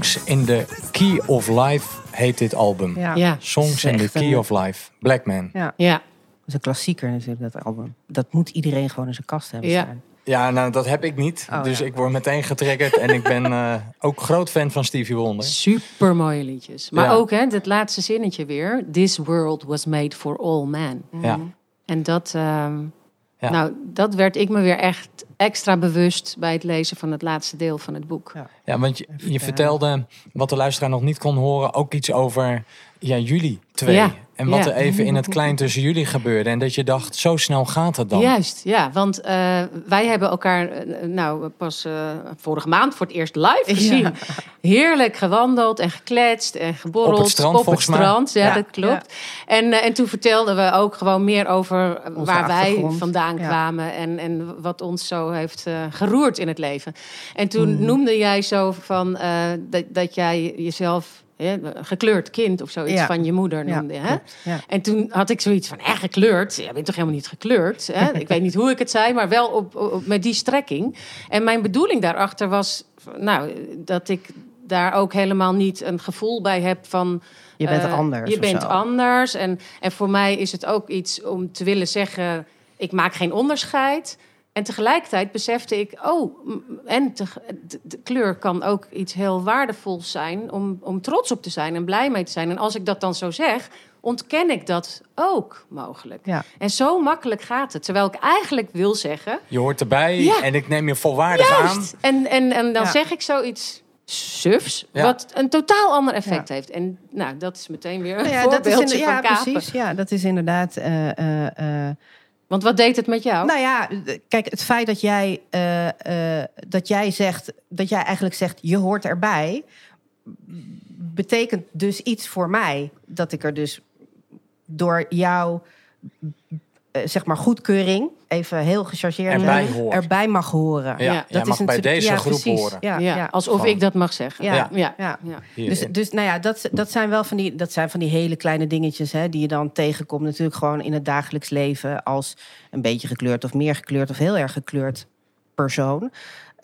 [0.05, 2.99] Songs in the Key of Life heet dit album.
[2.99, 3.37] Ja, Ja.
[3.41, 4.91] Songs in the Key of Life.
[5.01, 5.51] Black Man.
[5.53, 5.73] ja.
[5.77, 6.03] Ja, Dat
[6.47, 7.95] is een klassieker natuurlijk, dat album.
[8.07, 9.83] Dat moet iedereen gewoon in zijn kast hebben Ja.
[9.83, 10.03] staan.
[10.25, 11.49] Ja, nou dat heb ik niet.
[11.53, 11.85] Oh, dus ja.
[11.85, 12.97] ik word meteen getriggerd.
[12.99, 15.45] en ik ben eh, ook groot fan van Stevie Wonder.
[15.47, 16.91] super mooie liedjes.
[16.91, 17.13] Maar Ja.
[17.13, 18.85] ook hè, het laatste zinnetje weer.
[18.93, 21.03] This world was made for all men.
[21.23, 21.39] Ja.
[21.85, 22.79] En dat, ehm,
[23.41, 23.51] Ja.
[23.51, 27.57] Nou, dat werd ik me weer echt extra bewust bij het lezen van het laatste
[27.57, 28.31] deel van het boek.
[28.35, 28.49] Ja.
[28.65, 32.65] Ja, want je, je vertelde, wat de luisteraar nog niet kon horen, ook iets over
[32.99, 33.95] ja, jullie twee.
[33.95, 34.71] Ja, En wat ja.
[34.71, 36.51] er even in het klein tussen jullie gebeurde.
[36.51, 38.21] En dat je dacht, zo snel gaat het dan.
[38.21, 39.35] Juist, ja, want eh,
[39.87, 44.15] wij hebben elkaar eh, nou pas eh, vorige maand voor het eerst live gezien.
[44.61, 47.99] Heerlijk gewandeld en gekletst en geborreld Op het strand, volgens mij.
[47.99, 49.15] strand, ja, Ja, dat klopt.
[49.47, 53.47] En, en toen vertelden we ook gewoon meer over Onze waar wij vandaan Ja.
[53.47, 56.93] kwamen en, en wat ons zo heeft eh, geroerd in het leven.
[57.35, 57.85] En toen Mhm.
[57.85, 61.25] noemde jij zo van eh, dat, dat jij jezelf
[61.83, 63.07] gekleurd kind of zoiets Ja.
[63.07, 63.95] van je moeder Ja, noemde.
[63.95, 64.07] hè?
[64.07, 64.65] klopt.
[64.69, 66.57] En toen had ik zoiets van, echt gekleurd?
[66.57, 67.87] Jij bent toch helemaal niet gekleurd?
[67.93, 68.11] Hè?
[68.21, 70.97] ik weet niet hoe ik het zei, maar wel op, op, met die strekking.
[71.29, 72.85] En mijn bedoeling daarachter was,
[73.17, 73.53] nou,
[73.85, 74.29] dat ik
[74.67, 77.23] daar ook helemaal niet een gevoel bij heb van...
[77.57, 78.69] Je bent eh, anders Je bent zo.
[78.69, 79.35] anders.
[79.35, 82.47] En, en voor mij is het ook iets om te willen zeggen,
[82.77, 84.19] ik maak geen onderscheid.
[84.57, 86.39] En tegelijkertijd besefte ik, oh,
[86.87, 87.25] en te-
[87.67, 91.75] de, de kleur kan ook iets heel waardevols zijn om, om trots op te zijn
[91.75, 92.51] en blij mee te zijn.
[92.51, 93.69] En als ik dat dan zo zeg,
[94.01, 96.21] ontken ik dat ook mogelijk.
[96.27, 96.45] Ja.
[96.59, 97.83] En zo makkelijk gaat het.
[97.85, 100.43] Terwijl ik eigenlijk wil zeggen, Je hoort erbij Ja.
[100.43, 101.65] en ik neem je volwaardig aan.
[101.75, 101.97] juist.
[102.01, 102.91] En, en, en dan Ja.
[102.91, 105.03] zeg ik zoiets sufs, Ja.
[105.03, 106.55] wat een totaal ander effect Ja.
[106.55, 106.71] heeft.
[106.71, 109.43] En nou, dat is meteen weer een Nou ja, dat is van ja, kapen.
[109.53, 109.73] precies.
[109.73, 110.77] Ja, dat is inderdaad.
[110.77, 111.97] eh, eh, eh,
[112.47, 113.47] Want wat deed het met jou?
[113.47, 113.89] Nou ja,
[114.29, 118.77] kijk, het feit dat jij, eh, eh, dat jij zegt, dat jij eigenlijk zegt, je
[118.77, 119.65] hoort erbij,
[120.97, 122.91] betekent dus iets voor mij.
[123.05, 123.81] Dat ik er dus
[124.65, 125.63] door jouw,
[126.01, 126.59] eh,
[127.05, 130.95] zeg maar, goedkeuring, even heel gechargeerd, Erbij eh, erbij mag horen.
[130.99, 132.61] Ja, Ja, jij mag bij natuurlijk- deze ja, groep precies.
[132.61, 132.79] horen.
[132.81, 133.29] Ja, ja, ja.
[133.31, 134.45] alsof Van- ik dat mag zeggen.
[134.45, 134.55] Ja.
[134.73, 134.95] ja.
[134.97, 135.19] Ja.
[135.23, 135.39] ja.
[135.55, 138.37] Dus, dus nou ja, dat, dat zijn wel van die, dat zijn van die hele
[138.37, 140.23] kleine dingetjes hè, die je dan tegenkomt.
[140.23, 142.37] Natuurlijk gewoon in het dagelijks leven als
[142.71, 145.07] een beetje gekleurd of meer gekleurd of heel erg gekleurd
[145.55, 146.11] persoon.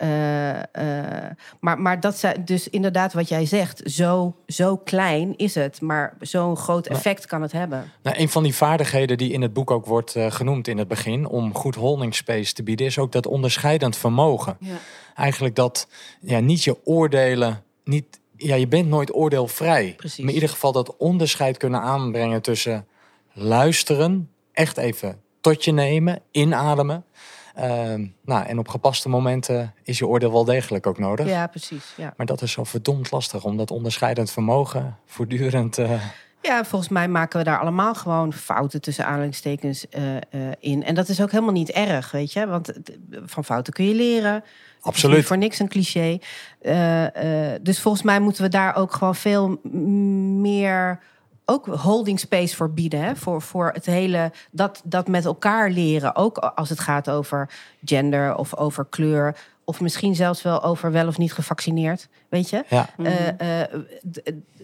[0.03, 5.55] Eh, eh, maar, maar dat zijn dus inderdaad wat jij zegt, zo, zo klein is
[5.55, 7.91] het, maar zo'n groot effect kan het hebben.
[8.01, 10.87] Nou, een van die vaardigheden die in het boek ook wordt eh, genoemd in het
[10.87, 14.57] begin, om goed holding space te bieden, is ook dat onderscheidend vermogen.
[14.59, 14.75] Ja.
[15.15, 15.87] Eigenlijk dat
[16.21, 19.93] ja, niet je oordelen, niet, ja, je bent nooit oordeelvrij.
[19.97, 20.17] Precies.
[20.17, 22.87] Maar in ieder geval dat onderscheid kunnen aanbrengen tussen
[23.33, 27.05] luisteren, echt even tot je nemen, inademen.
[27.55, 31.27] Ehm, nou, en op gepaste momenten is je oordeel wel degelijk ook nodig.
[31.27, 31.93] Ja, precies.
[31.97, 32.13] Ja.
[32.17, 35.77] Maar dat is zo verdomd lastig om dat onderscheidend vermogen voortdurend.
[35.77, 36.01] eh,
[36.41, 40.21] Ja, volgens mij maken we daar allemaal gewoon fouten tussen aanhalingstekens eh, eh,
[40.59, 40.83] in.
[40.83, 42.47] En dat is ook helemaal niet erg, weet je.
[42.47, 42.73] Want
[43.25, 44.33] van fouten kun je leren.
[44.33, 44.43] Het
[44.81, 45.25] is Absoluut.
[45.25, 46.17] voor niks een cliché.
[47.61, 49.59] Dus volgens mij moeten we daar ook gewoon veel
[50.41, 50.99] meer
[51.45, 52.99] ook holding space voor bieden.
[52.99, 53.15] Hè?
[53.15, 56.15] Voor, voor het hele, dat, dat met elkaar leren.
[56.15, 57.49] Ook als het gaat over
[57.85, 59.35] gender of over kleur.
[59.63, 62.07] Of misschien zelfs wel over wel of niet gevaccineerd.
[62.29, 62.63] Weet je?
[62.67, 62.89] ja.
[62.97, 63.69] Eh, eh,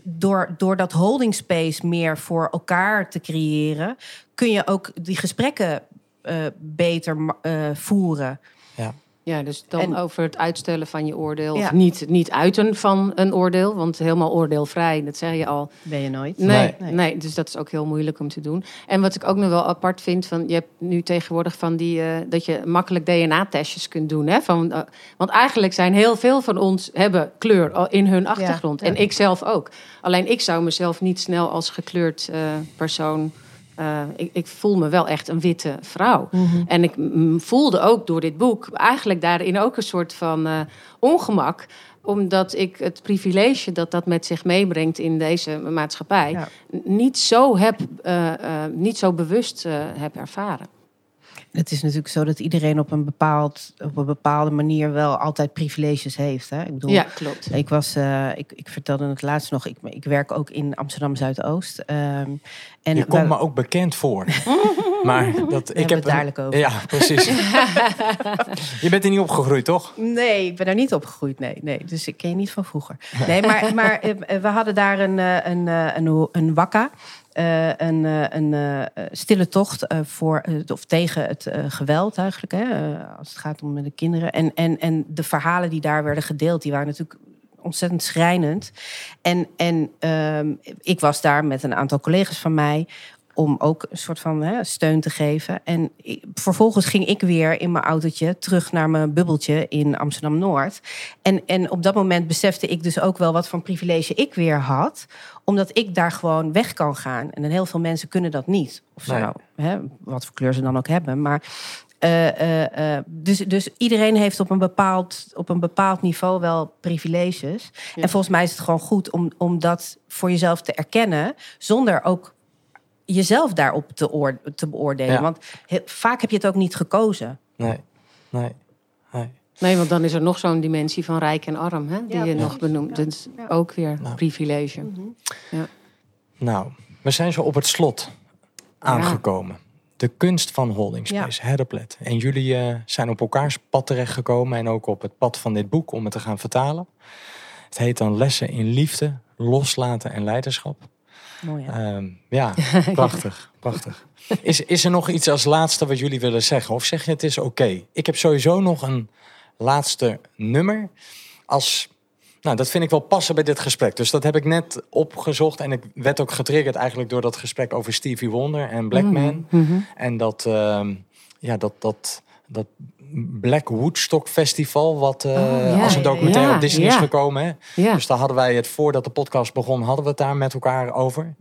[0.03, 3.97] door, door dat holding space meer voor elkaar te creëren,
[4.35, 5.81] kun je ook die gesprekken
[6.21, 7.35] eh, beter
[7.73, 8.39] voeren.
[8.75, 8.93] ja.
[9.23, 11.55] Ja, dus dan En- over het uitstellen van je oordeel.
[11.55, 11.63] Ja.
[11.65, 15.71] Of niet, niet uiten van een oordeel, want helemaal oordeelvrij, dat zeg je al.
[15.81, 16.37] Ben je nooit?
[16.37, 16.91] Nee, Nee.
[16.93, 17.17] nee.
[17.17, 18.63] dus dat is ook heel moeilijk om te doen.
[18.87, 22.01] En wat ik ook nog wel apart vind, van, je hebt nu tegenwoordig van die,
[22.01, 24.27] eh, dat je makkelijk DNA-testjes kunt doen.
[24.27, 24.41] Hè?
[24.41, 24.79] Van, eh,
[25.17, 28.81] want eigenlijk zijn heel veel van ons hebben kleur in hun achtergrond.
[28.81, 28.87] ja.
[28.87, 29.69] En ik zelf ook.
[30.01, 32.39] Alleen ik zou mezelf niet snel als gekleurd eh,
[32.75, 33.31] persoon.
[33.79, 36.27] Eh, ik, ik voel me wel echt een witte vrouw.
[36.31, 36.63] Mhm.
[36.67, 36.93] En ik
[37.37, 40.59] voelde ook door dit boek eigenlijk daarin ook een soort van eh,
[40.99, 41.65] ongemak
[42.01, 46.47] omdat ik het privilege dat dat met zich meebrengt in deze maatschappij Ja.
[46.83, 48.33] niet zo heb, eh,
[48.73, 49.65] niet zo bewust
[49.97, 50.67] heb ervaren.
[51.51, 55.53] Het is natuurlijk zo dat iedereen op een, bepaald, op een bepaalde manier wel altijd
[55.53, 56.49] privileges heeft.
[56.49, 56.61] Hè?
[56.61, 57.53] Ik bedoel, Ja, klopt.
[57.53, 61.15] Ik was, eh, ik, ik vertelde het laatst nog, ik, ik werk ook in Amsterdam
[61.15, 61.79] Zuidoost.
[61.79, 62.31] ehm,
[62.83, 64.25] en Je komt me ook bekend voor.
[65.03, 66.59] maar dat, ik heb het dadelijk over.
[66.59, 67.25] Ja, precies.
[68.81, 69.93] je bent er niet opgegroeid, toch?
[69.95, 71.39] Nee, ik ben daar niet opgegroeid.
[71.39, 71.81] Nee, nee.
[71.85, 72.97] Dus ik ken je niet van vroeger.
[73.27, 76.89] Nee, maar, maar eh, we hadden daar een, eh, een, eh, een, een wakka.
[77.31, 82.51] Eh, een, eh, een eh, stille tocht voor, of tegen het geweld eigenlijk.
[82.51, 84.31] Hè, als het gaat om de kinderen.
[84.31, 87.19] En, en, en de verhalen die daar werden gedeeld, die waren natuurlijk
[87.61, 88.71] ontzettend schrijnend.
[89.21, 92.87] En, en ehm, ik was daar met een aantal collega's van mij
[93.39, 95.59] om ook een soort van hè, steun te geven.
[95.63, 100.37] En ik- vervolgens ging ik weer in mijn autootje terug naar mijn bubbeltje in Amsterdam
[100.37, 100.79] Noord.
[101.21, 104.59] En, en op dat moment besefte ik dus ook wel wat voor privilege ik weer
[104.59, 105.05] had,
[105.43, 107.31] omdat ik daar gewoon weg kan gaan.
[107.31, 108.83] En heel veel mensen kunnen dat niet.
[108.93, 109.19] Of Nee.
[109.19, 111.21] nou, hè, wat voor kleur ze dan ook hebben.
[111.21, 111.43] Maar
[111.99, 116.73] Eh, eh, eh, dus, dus iedereen heeft op een bepaald, op een bepaald niveau wel
[116.79, 117.71] privileges.
[117.95, 118.01] Ja.
[118.03, 122.03] En volgens mij is het gewoon goed om, om dat voor jezelf te erkennen, zonder
[122.03, 122.33] ook
[123.13, 125.13] jezelf daarop te, oor- te beoordelen.
[125.13, 125.21] Ja.
[125.21, 127.39] Want he- vaak heb je het ook niet gekozen.
[127.55, 127.77] Nee,
[128.29, 128.51] nee,
[129.11, 129.29] nee.
[129.59, 132.23] Nee, want dan is er nog zo'n dimensie van rijk en arm, hè, die Ja,
[132.23, 132.97] je nog benoemt.
[132.97, 133.47] Ja, Dus ja.
[133.47, 134.15] ook weer Nou.
[134.15, 134.85] privilege.
[136.37, 136.67] Nou,
[137.01, 138.09] we zijn zo op het slot
[138.79, 139.57] aangekomen.
[139.97, 141.97] De kunst van holding space, Herderplet.
[142.03, 145.69] En jullie eh, zijn op elkaars pad terechtgekomen en ook op het pad van dit
[145.69, 146.87] boek om het te gaan vertalen.
[147.65, 150.77] Het heet dan Lessen in Liefde, Loslaten en Leiderschap.
[151.41, 151.95] Mooi, ja.
[151.95, 152.53] Ehm, ja,
[152.93, 154.07] prachtig, prachtig.
[154.41, 156.75] Is, is er nog iets als laatste wat jullie willen zeggen?
[156.75, 157.83] Of zeg je het is oké?
[157.91, 159.09] Ik heb sowieso nog een
[159.57, 160.89] laatste nummer.
[161.45, 161.89] Als,
[162.41, 163.95] nou, dat vind ik wel passen bij dit gesprek.
[163.95, 165.59] Dus dat heb ik net opgezocht.
[165.59, 169.47] En ik werd ook getriggerd eigenlijk door dat gesprek over Stevie Wonder en Black Man.
[169.49, 169.79] Mhm.
[169.95, 170.95] En dat, ehm,
[171.39, 172.65] ja, dat, dat, dat
[173.41, 177.57] Black Woodstock Festival, wat eh, Oh, ja, als een documentaire ja, op Disney is gekomen.
[177.75, 177.93] Hè?
[177.93, 180.93] Dus daar hadden wij het voordat de podcast begon, hadden we het daar met elkaar
[180.93, 181.35] over.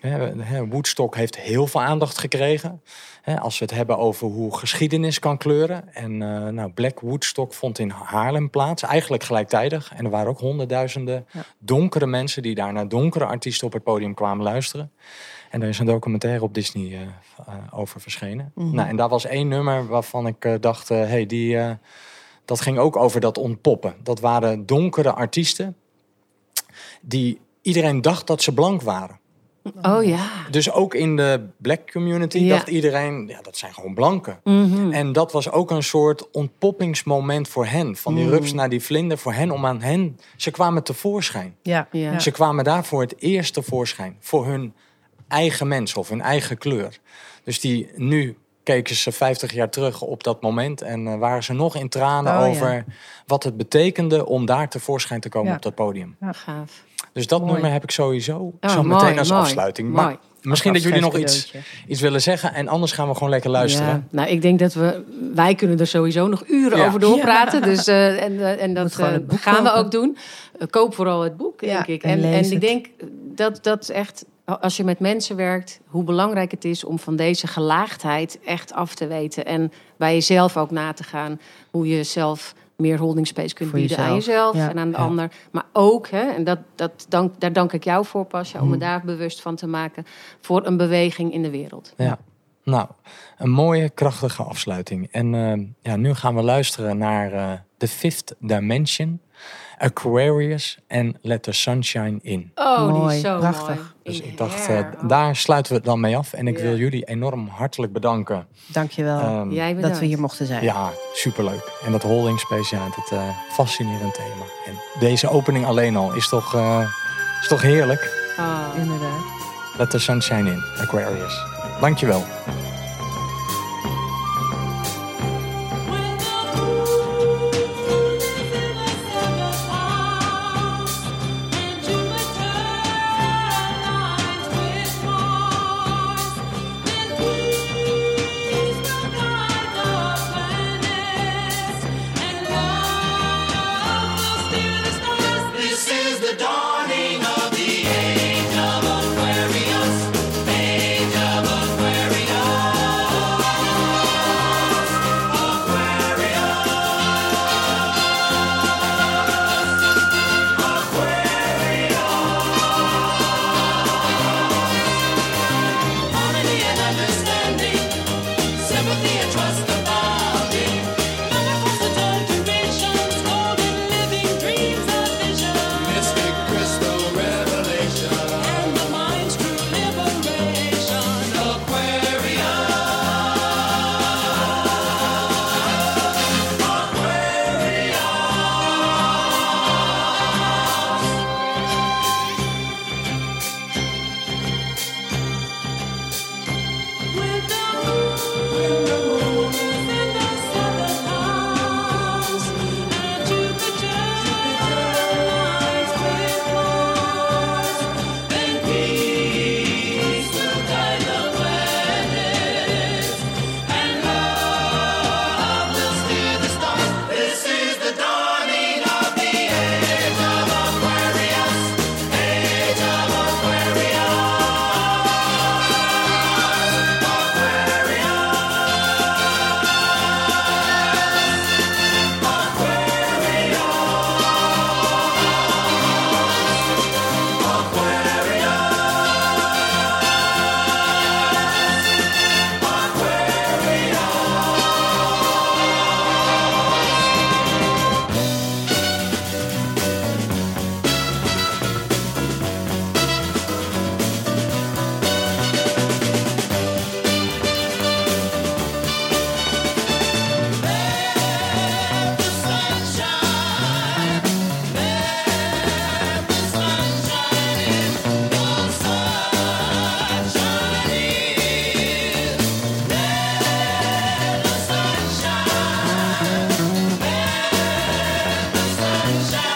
[0.00, 2.82] Hè, Woodstock heeft heel veel aandacht gekregen.
[3.22, 5.94] Hè, als we het hebben over hoe geschiedenis kan kleuren.
[5.94, 9.92] En eh, nou, Black Woodstock vond in Haarlem plaats, eigenlijk gelijktijdig.
[9.96, 11.26] En er waren ook honderdduizenden
[11.58, 14.92] donkere mensen die daar naar donkere artiesten op het podium kwamen luisteren.
[15.50, 18.52] En er is een documentaire op Disney eh, eh, over verschenen.
[18.54, 18.74] Mhm.
[18.74, 21.70] Nou, en daar was één nummer waarvan ik eh, dacht, hey, die, eh,
[22.44, 23.94] dat ging ook over dat ontpoppen.
[24.02, 25.76] Dat waren donkere artiesten
[27.00, 29.18] die iedereen dacht dat ze blank waren.
[29.82, 30.28] Oh ja.
[30.50, 32.48] Dus ook in de black community Ja.
[32.54, 34.40] dacht iedereen, ja, dat zijn gewoon blanken.
[34.44, 34.92] Mhm.
[34.92, 37.96] En dat was ook een soort ontpoppingsmoment voor hen.
[37.96, 38.30] Van die Mm.
[38.30, 40.18] rups naar die vlinder, voor hen om aan hen.
[40.36, 41.56] Ze kwamen tevoorschijn.
[41.62, 41.88] Ja.
[41.90, 42.18] Ja.
[42.18, 44.16] Ze kwamen daar voor het eerst tevoorschijn.
[44.20, 44.74] Voor hun
[45.30, 46.98] eigen mens of hun eigen kleur.
[47.44, 50.82] Dus die nu keken ze 50 jaar terug op dat moment.
[50.82, 52.46] En eh, waren ze nog in tranen Oh, ja.
[52.46, 52.84] over
[53.26, 55.56] wat het betekende om daar tevoorschijn te komen Ja.
[55.56, 56.16] op dat podium.
[56.20, 56.82] Gaaf.
[57.12, 57.52] Dus dat Mooi.
[57.52, 59.88] nummer heb ik sowieso Oh, zo mooi, meteen als mooi, afsluiting.
[59.92, 60.06] mooi.
[60.06, 61.54] Maar misschien dat jullie nog iets,
[61.86, 62.54] iets willen zeggen.
[62.54, 63.88] En anders gaan we gewoon lekker luisteren.
[63.88, 65.04] Ja, nou, ik denk dat we,
[65.34, 66.86] wij kunnen er sowieso nog uren Ja.
[66.86, 67.62] over doorpraten.
[67.62, 70.16] Dus, eh, en, eh, en dat gaan we ook doen.
[70.70, 72.02] Koop vooral het boek, denk Ja, ik.
[72.02, 72.86] en En, en, ik denk
[73.34, 74.24] dat dat echt,
[74.60, 78.94] als je met mensen werkt, hoe belangrijk het is om van deze gelaagdheid echt af
[78.94, 79.46] te weten.
[79.46, 81.40] En bij jezelf ook na te gaan
[81.70, 84.68] hoe je zelf meer holding space kunt Voor bieden aan jezelf, ja.
[84.70, 85.04] en aan de Ja.
[85.04, 85.30] ander.
[85.52, 88.70] Maar ook, hè, en dat, dat dank, daar dank ik jou voor, Pasja, om me
[88.70, 88.80] Hmm.
[88.80, 90.04] daar bewust van te maken,
[90.40, 91.94] voor een beweging in de wereld.
[91.96, 92.18] Ja.
[92.64, 92.88] Nou,
[93.38, 95.08] een mooie, krachtige afsluiting.
[95.10, 99.20] En eh, ja, nu gaan we luisteren naar eh The Fifth Dimension,
[99.80, 102.52] Aquarius en Let the Sunshine In.
[102.54, 103.66] Oh, die Mooi, is zo prachtig.
[103.74, 103.78] mooi.
[104.02, 106.32] Dus ik dacht, eh, daar sluiten we het dan mee af.
[106.32, 106.62] En ik Ja.
[106.62, 108.46] wil jullie enorm hartelijk bedanken.
[108.66, 109.88] Dankjewel Ehm, Jij bedankt.
[109.88, 110.64] dat we hier mochten zijn.
[110.64, 111.70] Ja, superleuk.
[111.84, 114.44] En dat holding space, ja, dat eh fascinerend thema.
[114.66, 116.88] En deze opening alleen al is toch, eh,
[117.40, 118.32] is toch heerlijk.
[118.38, 118.66] Oh.
[118.76, 119.20] Inderdaad.
[119.78, 121.44] Let the sunshine in, Aquarius.
[121.80, 122.24] Dankjewel.
[279.10, 279.49] sunshine.